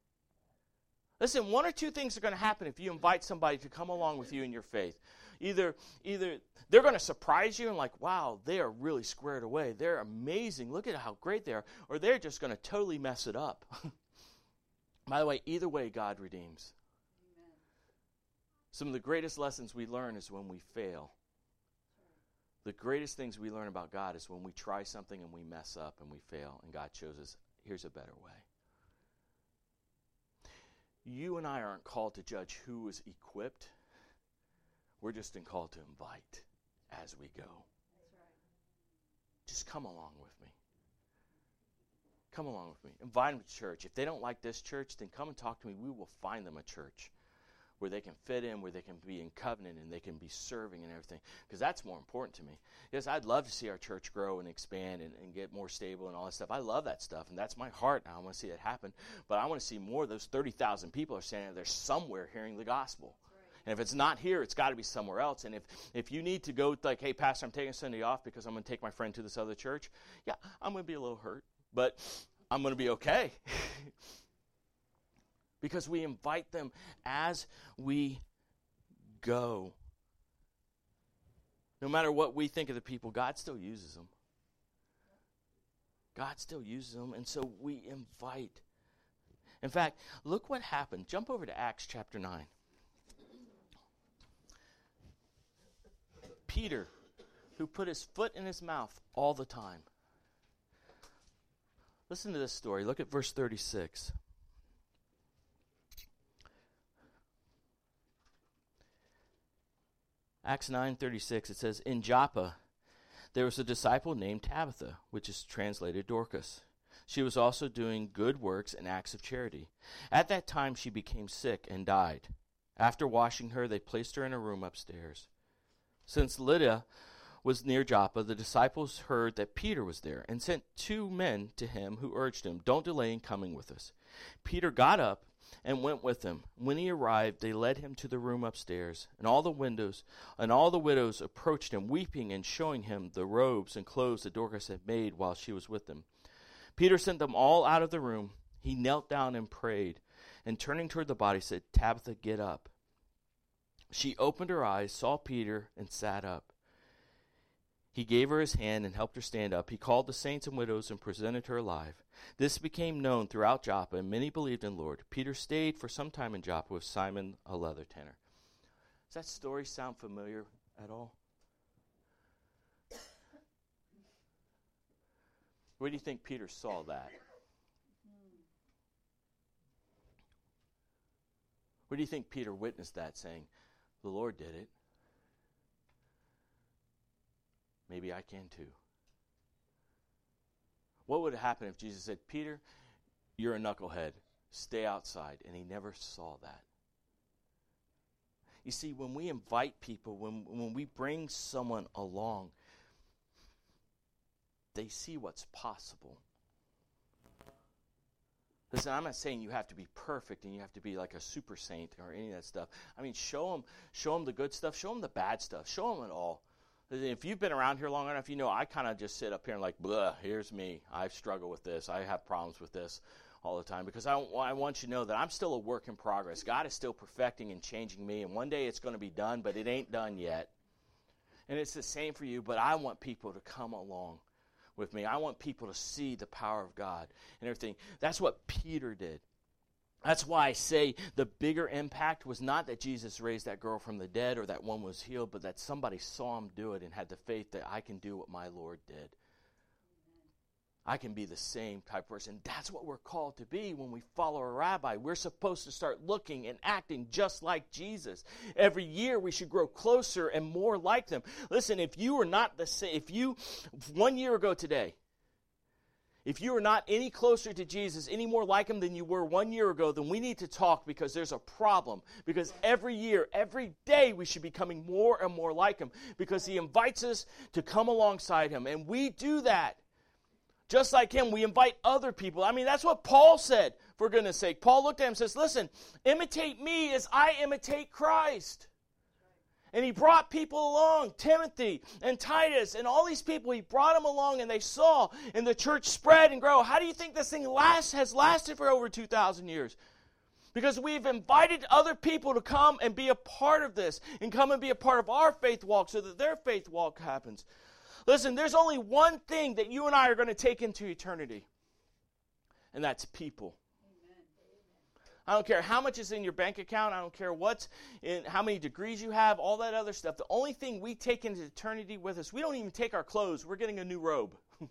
Listen, 1.21 1.51
one 1.51 1.65
or 1.65 1.73
two 1.73 1.91
things 1.91 2.19
are 2.19 2.21
going 2.21 2.35
to 2.35 2.39
happen 2.41 2.67
if 2.67 2.79
you 2.79 2.93
invite 2.93 3.25
somebody 3.25 3.57
to 3.59 3.71
come 3.71 3.89
along 3.89 4.19
with 4.19 4.33
you 4.33 4.43
in 4.43 4.53
your 4.53 4.62
faith. 4.62 4.99
Either, 5.41 5.75
either 6.05 6.37
they're 6.69 6.83
going 6.83 6.93
to 6.93 7.01
surprise 7.01 7.59
you 7.59 7.69
and 7.69 7.79
like, 7.79 7.99
wow, 8.01 8.41
they 8.45 8.61
are 8.61 8.71
really 8.71 9.03
squared 9.03 9.43
away. 9.43 9.73
They're 9.73 10.01
amazing. 10.01 10.71
Look 10.71 10.87
at 10.87 10.95
how 10.97 11.17
great 11.23 11.47
they 11.47 11.55
are. 11.55 11.65
Or 11.89 11.99
they're 11.99 12.19
just 12.19 12.43
going 12.43 12.51
to 12.51 12.62
totally 12.62 12.99
mess 12.99 13.27
it 13.27 13.37
up. 13.37 13.65
By 15.07 15.21
the 15.21 15.27
way, 15.27 15.41
either 15.47 15.69
way, 15.69 15.89
God 15.89 16.21
redeems. 16.21 16.75
Amen. 17.23 17.53
Some 18.73 18.89
of 18.89 18.93
the 18.93 19.01
greatest 19.01 19.39
lessons 19.39 19.75
we 19.75 19.87
learn 19.87 20.17
is 20.17 20.31
when 20.31 20.49
we 20.49 20.59
fail. 20.75 21.12
The 22.67 22.73
greatest 22.73 23.17
things 23.17 23.39
we 23.39 23.53
learn 23.53 23.69
about 23.69 23.93
God 23.93 24.17
is 24.17 24.29
when 24.29 24.43
we 24.43 24.51
try 24.51 24.83
something 24.83 25.23
and 25.23 25.33
we 25.33 25.45
mess 25.45 25.79
up 25.81 25.95
and 26.01 26.11
we 26.11 26.19
fail, 26.31 26.61
and 26.65 26.73
God 26.73 26.91
shows 26.93 27.17
us, 27.17 27.37
here's 27.63 27.85
a 27.85 27.91
better 27.91 28.13
way. 28.25 28.33
You 31.05 31.39
and 31.39 31.47
I 31.47 31.63
aren't 31.63 31.85
called 31.85 32.17
to 32.17 32.25
judge 32.25 32.59
who 32.67 32.89
is 32.89 33.03
equipped 33.07 33.69
we're 35.01 35.13
just 35.13 35.37
in 35.37 35.43
call 35.43 35.69
to 35.69 35.79
invite 35.89 36.43
as 37.05 37.15
we 37.21 37.29
go. 37.37 37.45
Right. 37.45 38.27
Just 39.47 39.69
come 39.69 39.85
along 39.85 40.15
with 40.21 40.33
me. 40.43 40.49
Come 42.35 42.47
along 42.47 42.71
with 42.71 42.83
me. 42.85 42.91
Invite 43.01 43.35
them 43.35 43.45
to 43.47 43.55
church. 43.55 43.85
If 43.85 43.95
they 43.95 44.05
don't 44.05 44.21
like 44.21 44.43
this 44.43 44.61
church, 44.61 44.97
then 44.97 45.09
come 45.17 45.29
and 45.29 45.37
talk 45.37 45.61
to 45.61 45.69
me. 45.69 45.77
We 45.79 45.91
will 45.91 46.09
find 46.21 46.45
them 46.45 46.57
a 46.57 46.63
church 46.65 47.13
where 47.79 47.91
they 47.91 48.01
can 48.01 48.15
fit 48.25 48.45
in, 48.45 48.61
where 48.61 48.71
they 48.73 48.81
can 48.81 48.95
be 49.07 49.21
in 49.21 49.31
covenant 49.37 49.79
and 49.79 49.93
they 49.93 50.01
can 50.01 50.17
be 50.17 50.29
serving 50.29 50.83
and 50.83 50.91
everything. 50.91 51.21
Because 51.47 51.61
that's 51.61 51.85
more 51.85 51.99
important 51.99 52.35
to 52.37 52.43
me. 52.43 52.59
Yes, 52.93 53.07
I'd 53.07 53.25
love 53.25 53.45
to 53.45 53.53
see 53.53 53.69
our 53.69 53.79
church 53.79 54.12
grow 54.12 54.41
and 54.41 54.49
expand 54.49 55.03
and, 55.03 55.12
and 55.23 55.35
get 55.35 55.53
more 55.53 55.69
stable 55.69 56.09
and 56.09 56.17
all 56.17 56.25
that 56.25 56.35
stuff. 56.35 56.51
I 56.51 56.59
love 56.59 56.85
that 56.85 57.03
stuff, 57.03 57.29
and 57.29 57.39
that's 57.39 57.57
my 57.57 57.69
heart 57.69 58.05
now. 58.07 58.12
I 58.17 58.21
want 58.21 58.35
to 58.35 58.39
see 58.39 58.49
it 58.49 58.59
happen. 58.59 58.93
But 59.29 59.39
I 59.39 59.47
want 59.47 59.61
to 59.61 59.67
see 59.67 59.79
more 59.79 60.05
of 60.05 60.09
those 60.09 60.27
30,000 60.27 60.93
people 60.93 61.17
are 61.17 61.23
standing 61.23 61.55
there 61.55 61.65
somewhere 61.65 62.29
hearing 62.33 62.57
the 62.57 62.65
gospel 62.65 63.17
And 63.67 63.73
if 63.73 63.81
it's 63.81 63.95
not 63.95 64.19
here, 64.19 64.43
it's 64.43 64.55
got 64.55 64.71
to 64.71 64.77
be 64.77 64.83
somewhere 64.83 65.21
else. 65.21 65.45
And 65.45 65.55
if, 65.55 65.62
if 65.93 66.12
you 66.12 66.23
need 66.23 66.45
to 66.45 66.53
go, 66.53 66.77
like, 66.83 67.01
hey, 67.01 67.12
Pastor, 67.12 67.47
I'm 67.47 67.53
taking 67.53 67.73
Sunday 67.73 68.03
off 68.03 68.25
because 68.25 68.47
I'm 68.47 68.53
going 68.53 68.65
to 68.65 68.69
take 68.71 68.83
my 68.83 68.91
friend 68.91 69.12
to 69.15 69.23
this 69.23 69.37
other 69.37 69.55
church, 69.55 69.91
yeah, 70.27 70.35
I'm 70.62 70.73
going 70.73 70.85
to 70.85 70.89
be 70.89 70.95
a 70.95 71.01
little 71.01 71.17
hurt, 71.17 71.45
but 71.75 71.99
I'm 72.51 72.62
going 72.62 72.73
to 72.73 72.77
be 72.77 72.91
okay. 72.91 73.33
because 75.67 75.89
we 75.89 76.05
invite 76.05 76.53
them 76.53 76.71
as 77.05 77.49
we 77.77 78.21
go. 79.21 79.73
No 81.83 81.89
matter 81.89 82.13
what 82.13 82.37
we 82.37 82.47
think 82.47 82.69
of 82.69 82.77
the 82.77 82.81
people, 82.81 83.11
God 83.11 83.37
still 83.37 83.59
uses 83.59 83.95
them. 83.95 84.07
God 86.17 86.39
still 86.39 86.63
uses 86.63 86.95
them, 86.95 87.15
and 87.15 87.27
so 87.27 87.51
we 87.61 87.83
invite. 87.91 88.61
In 89.61 89.69
fact, 89.69 90.01
look 90.23 90.49
what 90.49 90.63
happened. 90.63 91.09
Jump 91.09 91.31
over 91.31 91.45
to 91.45 91.59
Acts 91.59 91.85
chapter 91.85 92.21
9. 92.21 92.45
Peter, 96.47 96.87
who 97.59 97.67
put 97.67 97.89
his 97.89 98.05
foot 98.15 98.37
in 98.37 98.47
his 98.47 98.63
mouth 98.63 99.01
all 99.15 99.35
the 99.35 99.45
time. 99.45 99.81
Listen 102.09 102.33
to 102.35 102.39
this 102.39 102.53
story. 102.53 102.85
Look 102.85 103.01
at 103.01 103.11
verse 103.11 103.33
36. 103.33 104.13
Acts 110.47 110.71
9:36 110.71 111.51
it 111.51 111.57
says 111.57 111.81
in 111.81 112.03
Joppa 112.03 112.59
there 113.33 113.45
was 113.45 113.59
a 113.59 113.65
disciple 113.65 114.15
named 114.15 114.45
Tabitha 114.45 114.99
which 115.11 115.29
is 115.29 115.43
translated 115.43 116.07
Dorcas. 116.07 116.61
She 117.05 117.21
was 117.21 117.37
also 117.37 117.67
doing 117.69 118.11
good 118.13 118.41
works 118.41 118.73
and 118.73 118.87
acts 118.87 119.13
of 119.13 119.23
charity. 119.23 119.69
At 120.13 120.29
that 120.29 120.47
time 120.47 120.77
she 120.77 120.89
became 120.89 121.27
sick 121.27 121.67
and 121.69 121.85
died. 121.85 122.29
After 122.77 123.09
washing 123.09 123.51
her 123.51 123.67
they 123.67 123.81
placed 123.81 124.15
her 124.15 124.25
in 124.25 124.33
a 124.33 124.39
room 124.39 124.63
upstairs. 124.63 125.27
Since 126.05 126.39
Lydda 126.39 126.85
was 127.43 127.65
near 127.65 127.83
Joppa, 127.83 128.23
the 128.23 128.37
disciples 128.37 128.99
heard 129.09 129.35
that 129.37 129.57
Peter 129.57 129.85
was 129.85 130.01
there 130.01 130.25
and 130.29 130.41
sent 130.41 130.63
two 130.77 131.11
men 131.11 131.51
to 131.57 131.67
him 131.67 131.97
who 131.97 132.13
urged 132.15 132.47
him, 132.47 132.61
Don't 132.65 132.85
delay 132.85 133.13
in 133.13 133.19
coming 133.19 133.53
with 133.53 133.73
us. 133.73 133.93
Peter 134.45 134.71
got 134.71 135.01
up 135.01 135.25
and 135.65 135.83
went 135.83 136.03
with 136.03 136.23
them. 136.23 136.45
When 136.57 136.79
he 136.79 136.91
arrived, 136.91 137.41
they 137.41 137.53
led 137.53 137.79
him 137.79 137.95
to 137.97 138.09
the 138.09 138.19
room 138.19 138.45
upstairs, 138.45 139.09
and 139.19 139.27
all 139.27 139.43
the 139.43 139.51
windows 139.51 140.05
and 140.39 140.53
all 140.53 140.71
the 140.71 140.79
widows 140.79 141.21
approached 141.21 141.73
him, 141.73 141.89
weeping 141.89 142.33
and 142.33 142.45
showing 142.45 142.85
him 142.85 143.11
the 143.15 143.27
robes 143.27 143.77
and 143.77 143.85
clothes 143.85 144.23
that 144.23 144.35
Dorcas 144.35 144.69
had 144.69 144.87
made 144.87 145.15
while 145.15 145.35
she 145.35 145.53
was 145.53 145.69
with 145.69 145.87
them. 145.87 146.05
Peter 146.77 146.99
sent 146.99 147.19
them 147.19 147.35
all 147.35 147.65
out 147.65 147.83
of 147.83 147.91
the 147.91 148.01
room. 148.01 148.31
He 148.61 148.75
knelt 148.75 149.09
down 149.09 149.35
and 149.35 149.49
prayed, 149.51 150.01
and 150.45 150.59
turning 150.59 150.89
toward 150.89 151.09
the 151.09 151.15
body, 151.15 151.41
said, 151.41 151.63
Tabitha, 151.73 152.17
get 152.17 152.41
up. 152.41 152.69
She 153.91 154.17
opened 154.19 154.51
her 154.51 154.65
eyes, 154.65 154.93
saw 154.93 155.17
Peter, 155.17 155.69
and 155.77 155.91
sat 155.91 156.25
up. 156.25 156.53
He 157.97 158.05
gave 158.05 158.29
her 158.29 158.41
his 158.41 158.57
hand 158.57 158.85
and 158.85 158.95
helped 158.95 159.17
her 159.17 159.23
stand 159.23 159.55
up. 159.55 159.71
He 159.71 159.79
called 159.79 160.07
the 160.07 160.13
saints 160.13 160.47
and 160.47 160.55
widows 160.55 160.91
and 160.91 161.01
presented 161.01 161.47
her 161.47 161.57
alive. 161.57 161.95
This 162.37 162.59
became 162.59 163.01
known 163.01 163.27
throughout 163.27 163.63
Joppa, 163.63 163.97
and 163.97 164.11
many 164.11 164.29
believed 164.29 164.65
in 164.65 164.77
Lord. 164.77 165.01
Peter 165.09 165.33
stayed 165.33 165.79
for 165.79 165.89
some 165.89 166.11
time 166.11 166.35
in 166.35 166.43
Joppa 166.43 166.75
with 166.75 166.85
Simon, 166.85 167.39
a 167.47 167.57
leather 167.57 167.87
tanner. 167.87 168.19
Does 169.09 169.15
that 169.15 169.25
story 169.25 169.65
sound 169.65 169.97
familiar 169.97 170.45
at 170.79 170.91
all? 170.91 171.17
Where 175.79 175.89
do 175.89 175.95
you 175.95 176.01
think 176.01 176.23
Peter 176.23 176.49
saw 176.49 176.83
that? 176.83 177.09
Where 181.89 181.97
do 181.97 182.03
you 182.03 182.07
think 182.07 182.29
Peter 182.29 182.53
witnessed 182.53 182.97
that, 182.97 183.17
saying, 183.17 183.45
The 184.03 184.11
Lord 184.11 184.37
did 184.37 184.55
it? 184.55 184.69
Maybe 187.88 188.12
I 188.12 188.22
can 188.22 188.49
too. 188.55 188.66
What 191.07 191.22
would 191.22 191.35
happen 191.35 191.68
if 191.68 191.79
Jesus 191.79 192.03
said, 192.03 192.18
Peter, 192.29 192.61
you're 193.37 193.55
a 193.55 193.59
knucklehead. 193.59 194.12
Stay 194.51 194.85
outside. 194.85 195.38
And 195.46 195.55
he 195.55 195.62
never 195.62 195.92
saw 195.94 196.37
that. 196.42 196.62
You 198.64 198.72
see, 198.72 198.92
when 198.92 199.14
we 199.14 199.29
invite 199.29 199.81
people, 199.81 200.16
when, 200.18 200.44
when 200.49 200.75
we 200.75 200.87
bring 200.87 201.29
someone 201.29 201.87
along, 201.94 202.51
they 204.75 204.88
see 204.88 205.16
what's 205.16 205.46
possible. 205.53 206.18
Listen, 208.72 208.92
I'm 208.92 209.05
not 209.05 209.14
saying 209.14 209.40
you 209.40 209.51
have 209.51 209.68
to 209.68 209.77
be 209.77 209.87
perfect 209.94 210.44
and 210.44 210.53
you 210.53 210.61
have 210.61 210.72
to 210.72 210.81
be 210.81 210.96
like 210.96 211.14
a 211.14 211.20
super 211.20 211.55
saint 211.55 211.92
or 212.01 212.12
any 212.12 212.31
of 212.31 212.35
that 212.35 212.44
stuff. 212.44 212.68
I 212.99 213.03
mean, 213.03 213.12
show 213.12 213.53
them, 213.53 213.64
show 213.92 214.14
them 214.14 214.25
the 214.25 214.33
good 214.33 214.53
stuff, 214.53 214.77
show 214.77 214.88
them 214.88 215.01
the 215.01 215.09
bad 215.09 215.40
stuff, 215.40 215.68
show 215.68 215.94
them 215.94 216.05
it 216.05 216.12
all. 216.12 216.42
If 216.90 217.25
you've 217.25 217.40
been 217.40 217.53
around 217.53 217.79
here 217.79 217.88
long 217.88 218.09
enough, 218.09 218.29
you 218.29 218.37
know 218.37 218.49
I 218.49 218.64
kind 218.64 218.87
of 218.87 218.96
just 218.96 219.18
sit 219.18 219.33
up 219.33 219.44
here 219.44 219.55
and 219.55 219.62
like, 219.62 219.77
blah, 219.81 220.14
here's 220.22 220.53
me. 220.53 220.83
I 220.92 221.09
struggle 221.09 221.51
with 221.51 221.64
this. 221.64 221.88
I 221.88 222.05
have 222.05 222.25
problems 222.25 222.61
with 222.61 222.72
this 222.72 223.01
all 223.42 223.57
the 223.57 223.64
time 223.64 223.85
because 223.85 224.07
I, 224.07 224.16
I 224.18 224.53
want 224.53 224.83
you 224.83 224.87
to 224.87 224.90
know 224.92 225.05
that 225.05 225.16
I'm 225.16 225.31
still 225.31 225.55
a 225.55 225.59
work 225.59 225.88
in 225.88 225.96
progress. 225.96 226.44
God 226.44 226.64
is 226.64 226.75
still 226.75 226.92
perfecting 226.92 227.51
and 227.51 227.61
changing 227.61 228.07
me, 228.07 228.22
and 228.22 228.33
one 228.33 228.51
day 228.51 228.66
it's 228.66 228.79
going 228.79 228.94
to 228.94 229.01
be 229.01 229.11
done, 229.11 229.40
but 229.42 229.57
it 229.57 229.66
ain't 229.66 229.90
done 229.90 230.16
yet. 230.16 230.49
And 231.49 231.59
it's 231.59 231.75
the 231.75 231.83
same 231.83 232.14
for 232.14 232.25
you, 232.25 232.40
but 232.40 232.59
I 232.59 232.77
want 232.77 233.01
people 233.01 233.33
to 233.33 233.40
come 233.40 233.72
along 233.72 234.18
with 234.77 234.94
me. 234.94 235.05
I 235.05 235.16
want 235.16 235.40
people 235.40 235.66
to 235.66 235.75
see 235.75 236.14
the 236.14 236.27
power 236.27 236.62
of 236.62 236.75
God 236.77 237.09
and 237.40 237.49
everything. 237.49 237.75
That's 237.99 238.20
what 238.20 238.46
Peter 238.46 238.94
did. 238.94 239.20
That's 240.05 240.27
why 240.27 240.49
I 240.49 240.53
say 240.53 240.95
the 241.17 241.27
bigger 241.27 241.69
impact 241.69 242.27
was 242.27 242.41
not 242.41 242.69
that 242.69 242.81
Jesus 242.81 243.21
raised 243.21 243.47
that 243.47 243.61
girl 243.61 243.79
from 243.79 243.99
the 243.99 244.07
dead 244.07 244.39
or 244.39 244.47
that 244.47 244.63
one 244.63 244.83
was 244.83 245.03
healed, 245.03 245.31
but 245.33 245.43
that 245.43 245.59
somebody 245.59 245.99
saw 245.99 246.39
him 246.39 246.51
do 246.55 246.75
it 246.75 246.83
and 246.83 246.95
had 246.95 247.09
the 247.09 247.17
faith 247.17 247.51
that 247.53 247.67
I 247.69 247.81
can 247.81 247.99
do 247.99 248.17
what 248.17 248.29
my 248.29 248.49
Lord 248.49 248.79
did. 248.87 249.11
I 250.89 250.99
can 250.99 251.15
be 251.15 251.25
the 251.25 251.37
same 251.37 251.83
type 251.83 252.05
of 252.05 252.09
person. 252.09 252.39
That's 252.45 252.71
what 252.71 252.87
we're 252.87 252.99
called 252.99 253.39
to 253.39 253.47
be 253.47 253.75
when 253.75 253.91
we 253.91 254.03
follow 254.15 254.41
a 254.41 254.51
rabbi. 254.51 254.97
We're 254.97 255.17
supposed 255.17 255.65
to 255.65 255.73
start 255.73 256.07
looking 256.07 256.47
and 256.47 256.59
acting 256.63 257.09
just 257.11 257.43
like 257.43 257.73
Jesus. 257.73 258.23
Every 258.55 258.85
year 258.85 259.19
we 259.19 259.33
should 259.33 259.49
grow 259.49 259.67
closer 259.67 260.29
and 260.29 260.47
more 260.47 260.79
like 260.79 261.09
them. 261.09 261.25
Listen, 261.51 261.81
if 261.81 261.99
you 261.99 262.21
are 262.21 262.25
not 262.25 262.57
the 262.57 262.67
same, 262.67 262.95
if 262.95 263.11
you, 263.11 263.37
one 263.95 264.17
year 264.17 264.37
ago 264.37 264.55
today, 264.55 264.95
if 266.27 266.43
you 266.43 266.55
are 266.57 266.61
not 266.61 266.83
any 266.89 267.09
closer 267.09 267.53
to 267.53 267.65
Jesus, 267.65 268.09
any 268.11 268.27
more 268.27 268.45
like 268.45 268.69
him 268.69 268.81
than 268.81 268.97
you 268.97 269.05
were 269.05 269.25
one 269.25 269.53
year 269.53 269.71
ago, 269.71 269.93
then 269.93 270.09
we 270.09 270.19
need 270.19 270.39
to 270.39 270.49
talk 270.49 270.85
because 270.85 271.15
there's 271.15 271.31
a 271.31 271.39
problem. 271.39 272.03
Because 272.25 272.53
every 272.65 272.97
year, 272.97 273.29
every 273.33 273.75
day, 273.85 274.12
we 274.12 274.25
should 274.25 274.43
be 274.43 274.51
coming 274.51 274.85
more 274.87 275.23
and 275.23 275.33
more 275.33 275.53
like 275.53 275.79
him 275.79 275.93
because 276.19 276.45
he 276.45 276.57
invites 276.57 277.05
us 277.05 277.27
to 277.53 277.62
come 277.62 277.87
alongside 277.87 278.51
him. 278.51 278.67
And 278.67 278.89
we 278.89 279.11
do 279.11 279.41
that. 279.43 279.77
Just 280.69 280.93
like 280.93 281.12
him, 281.12 281.31
we 281.31 281.45
invite 281.45 281.77
other 281.85 282.11
people. 282.11 282.43
I 282.43 282.51
mean, 282.51 282.67
that's 282.67 282.83
what 282.83 283.05
Paul 283.05 283.39
said, 283.39 283.75
for 283.97 284.09
goodness 284.09 284.37
sake. 284.37 284.61
Paul 284.61 284.83
looked 284.83 285.01
at 285.01 285.05
him 285.05 285.11
and 285.11 285.17
says, 285.17 285.37
Listen, 285.37 285.71
imitate 286.05 286.61
me 286.61 286.93
as 286.93 287.07
I 287.12 287.37
imitate 287.41 287.93
Christ. 287.93 288.67
And 289.73 289.85
he 289.85 289.91
brought 289.91 290.31
people 290.31 290.59
along, 290.59 291.15
Timothy 291.19 291.83
and 292.01 292.19
Titus 292.19 292.75
and 292.75 292.87
all 292.87 293.05
these 293.05 293.23
people. 293.23 293.53
He 293.53 293.61
brought 293.61 293.95
them 293.95 294.05
along 294.05 294.41
and 294.41 294.51
they 294.51 294.61
saw, 294.61 295.09
and 295.35 295.47
the 295.47 295.55
church 295.55 295.89
spread 295.89 296.33
and 296.33 296.41
grow. 296.41 296.63
How 296.63 296.79
do 296.79 296.87
you 296.87 296.95
think 296.95 297.15
this 297.15 297.31
thing 297.31 297.47
last, 297.49 297.93
has 297.93 298.15
lasted 298.15 298.57
for 298.57 298.71
over 298.71 298.89
2,000 298.89 299.49
years? 299.49 299.77
Because 300.55 300.81
we've 300.81 301.05
invited 301.05 301.67
other 301.69 301.95
people 301.95 302.33
to 302.33 302.41
come 302.41 302.79
and 302.81 302.95
be 302.95 303.09
a 303.09 303.15
part 303.15 303.63
of 303.63 303.75
this 303.75 304.01
and 304.23 304.33
come 304.33 304.51
and 304.51 304.61
be 304.63 304.71
a 304.71 304.75
part 304.75 304.99
of 304.99 305.11
our 305.11 305.33
faith 305.33 305.63
walk 305.63 305.91
so 305.91 306.01
that 306.01 306.17
their 306.17 306.37
faith 306.37 306.69
walk 306.71 306.99
happens. 306.99 307.45
Listen, 308.07 308.35
there's 308.35 308.55
only 308.55 308.79
one 308.79 309.19
thing 309.29 309.57
that 309.57 309.71
you 309.71 309.87
and 309.87 309.95
I 309.95 310.09
are 310.09 310.15
going 310.15 310.29
to 310.29 310.35
take 310.35 310.63
into 310.63 310.87
eternity, 310.87 311.45
and 312.73 312.83
that's 312.83 313.05
people. 313.05 313.57
I 315.29 315.35
don't 315.35 315.47
care 315.47 315.61
how 315.61 315.81
much 315.81 315.99
is 315.99 316.12
in 316.12 316.23
your 316.23 316.33
bank 316.33 316.59
account. 316.59 316.95
I 316.95 317.01
don't 317.01 317.12
care 317.12 317.33
what's 317.33 317.69
in 318.03 318.25
how 318.25 318.43
many 318.43 318.59
degrees 318.59 319.03
you 319.03 319.11
have, 319.11 319.41
all 319.41 319.57
that 319.59 319.75
other 319.75 319.93
stuff. 319.93 320.17
The 320.17 320.27
only 320.31 320.53
thing 320.53 320.81
we 320.81 320.95
take 320.95 321.25
into 321.25 321.43
eternity 321.43 321.99
with 321.99 322.19
us, 322.19 322.33
we 322.33 322.41
don't 322.41 322.55
even 322.55 322.71
take 322.71 322.95
our 322.95 323.03
clothes. 323.03 323.45
We're 323.45 323.57
getting 323.57 323.81
a 323.81 323.85
new 323.85 323.99
robe. 323.99 324.37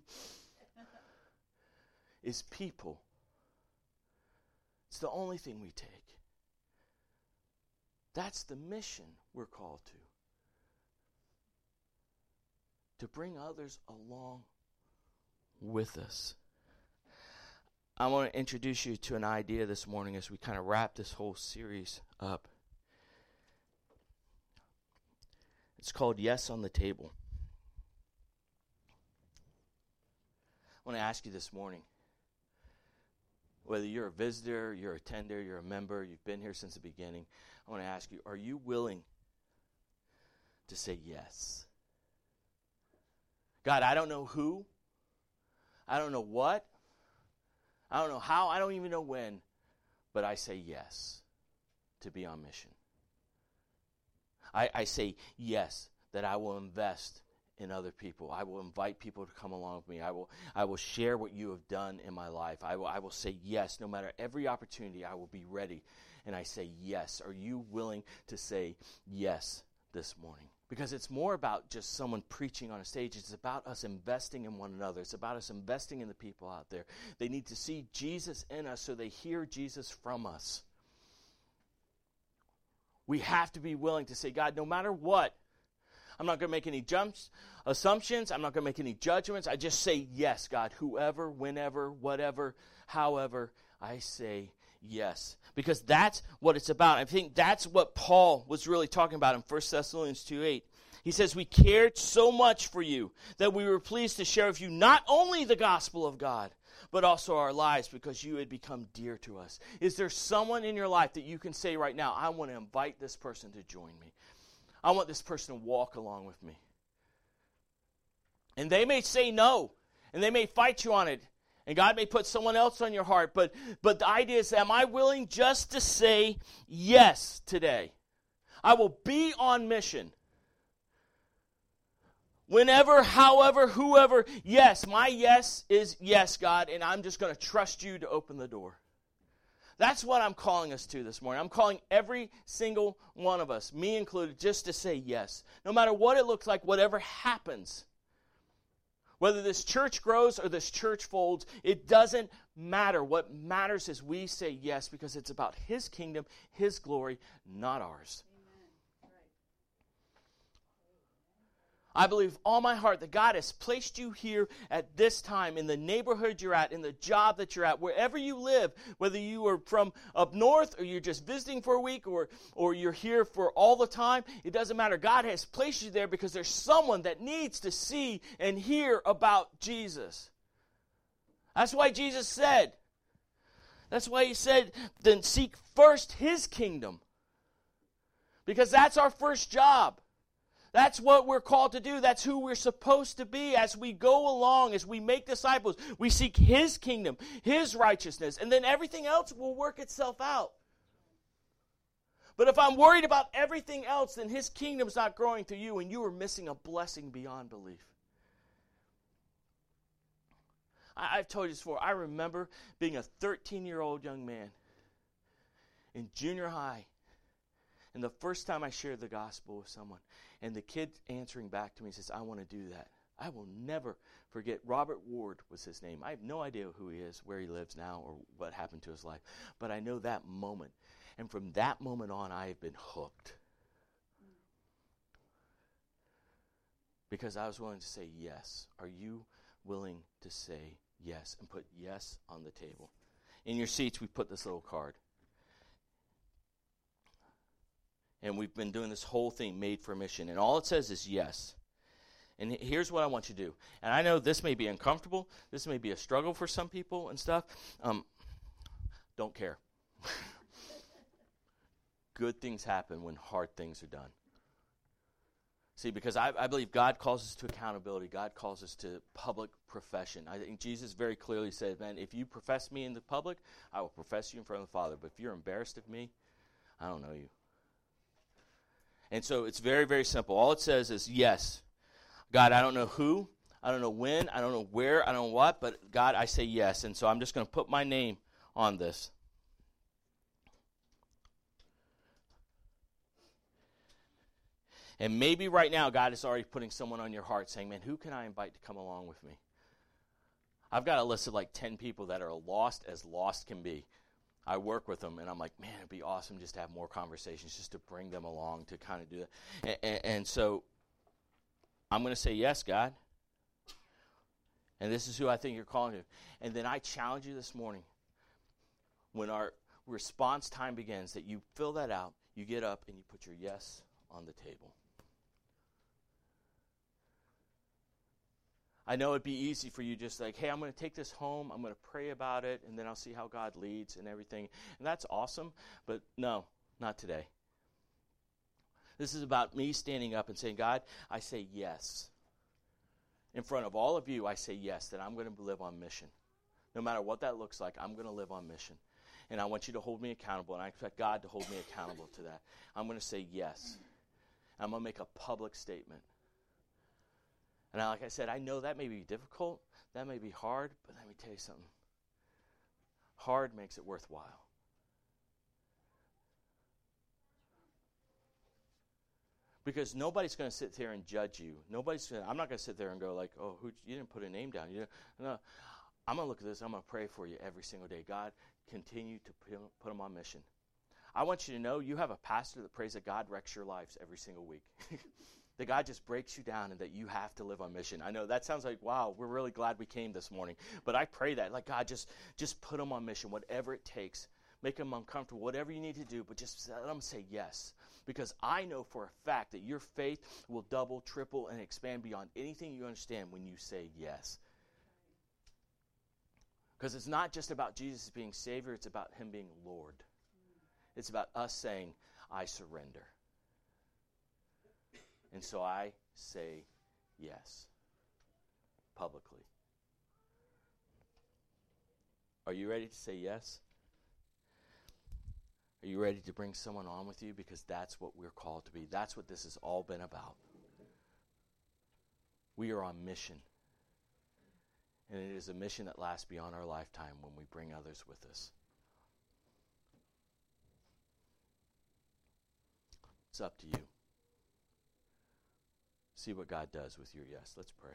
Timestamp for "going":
86.39-86.49, 88.53-88.63, 137.19-137.33, 287.33-287.45, 312.03-312.13, 330.59-330.71, 331.61-331.73, 345.15-345.33, 347.93-348.05, 352.85-352.99, 354.69-354.81, 370.35-370.49, 372.49-372.57, 376.17-376.25, 376.71-376.83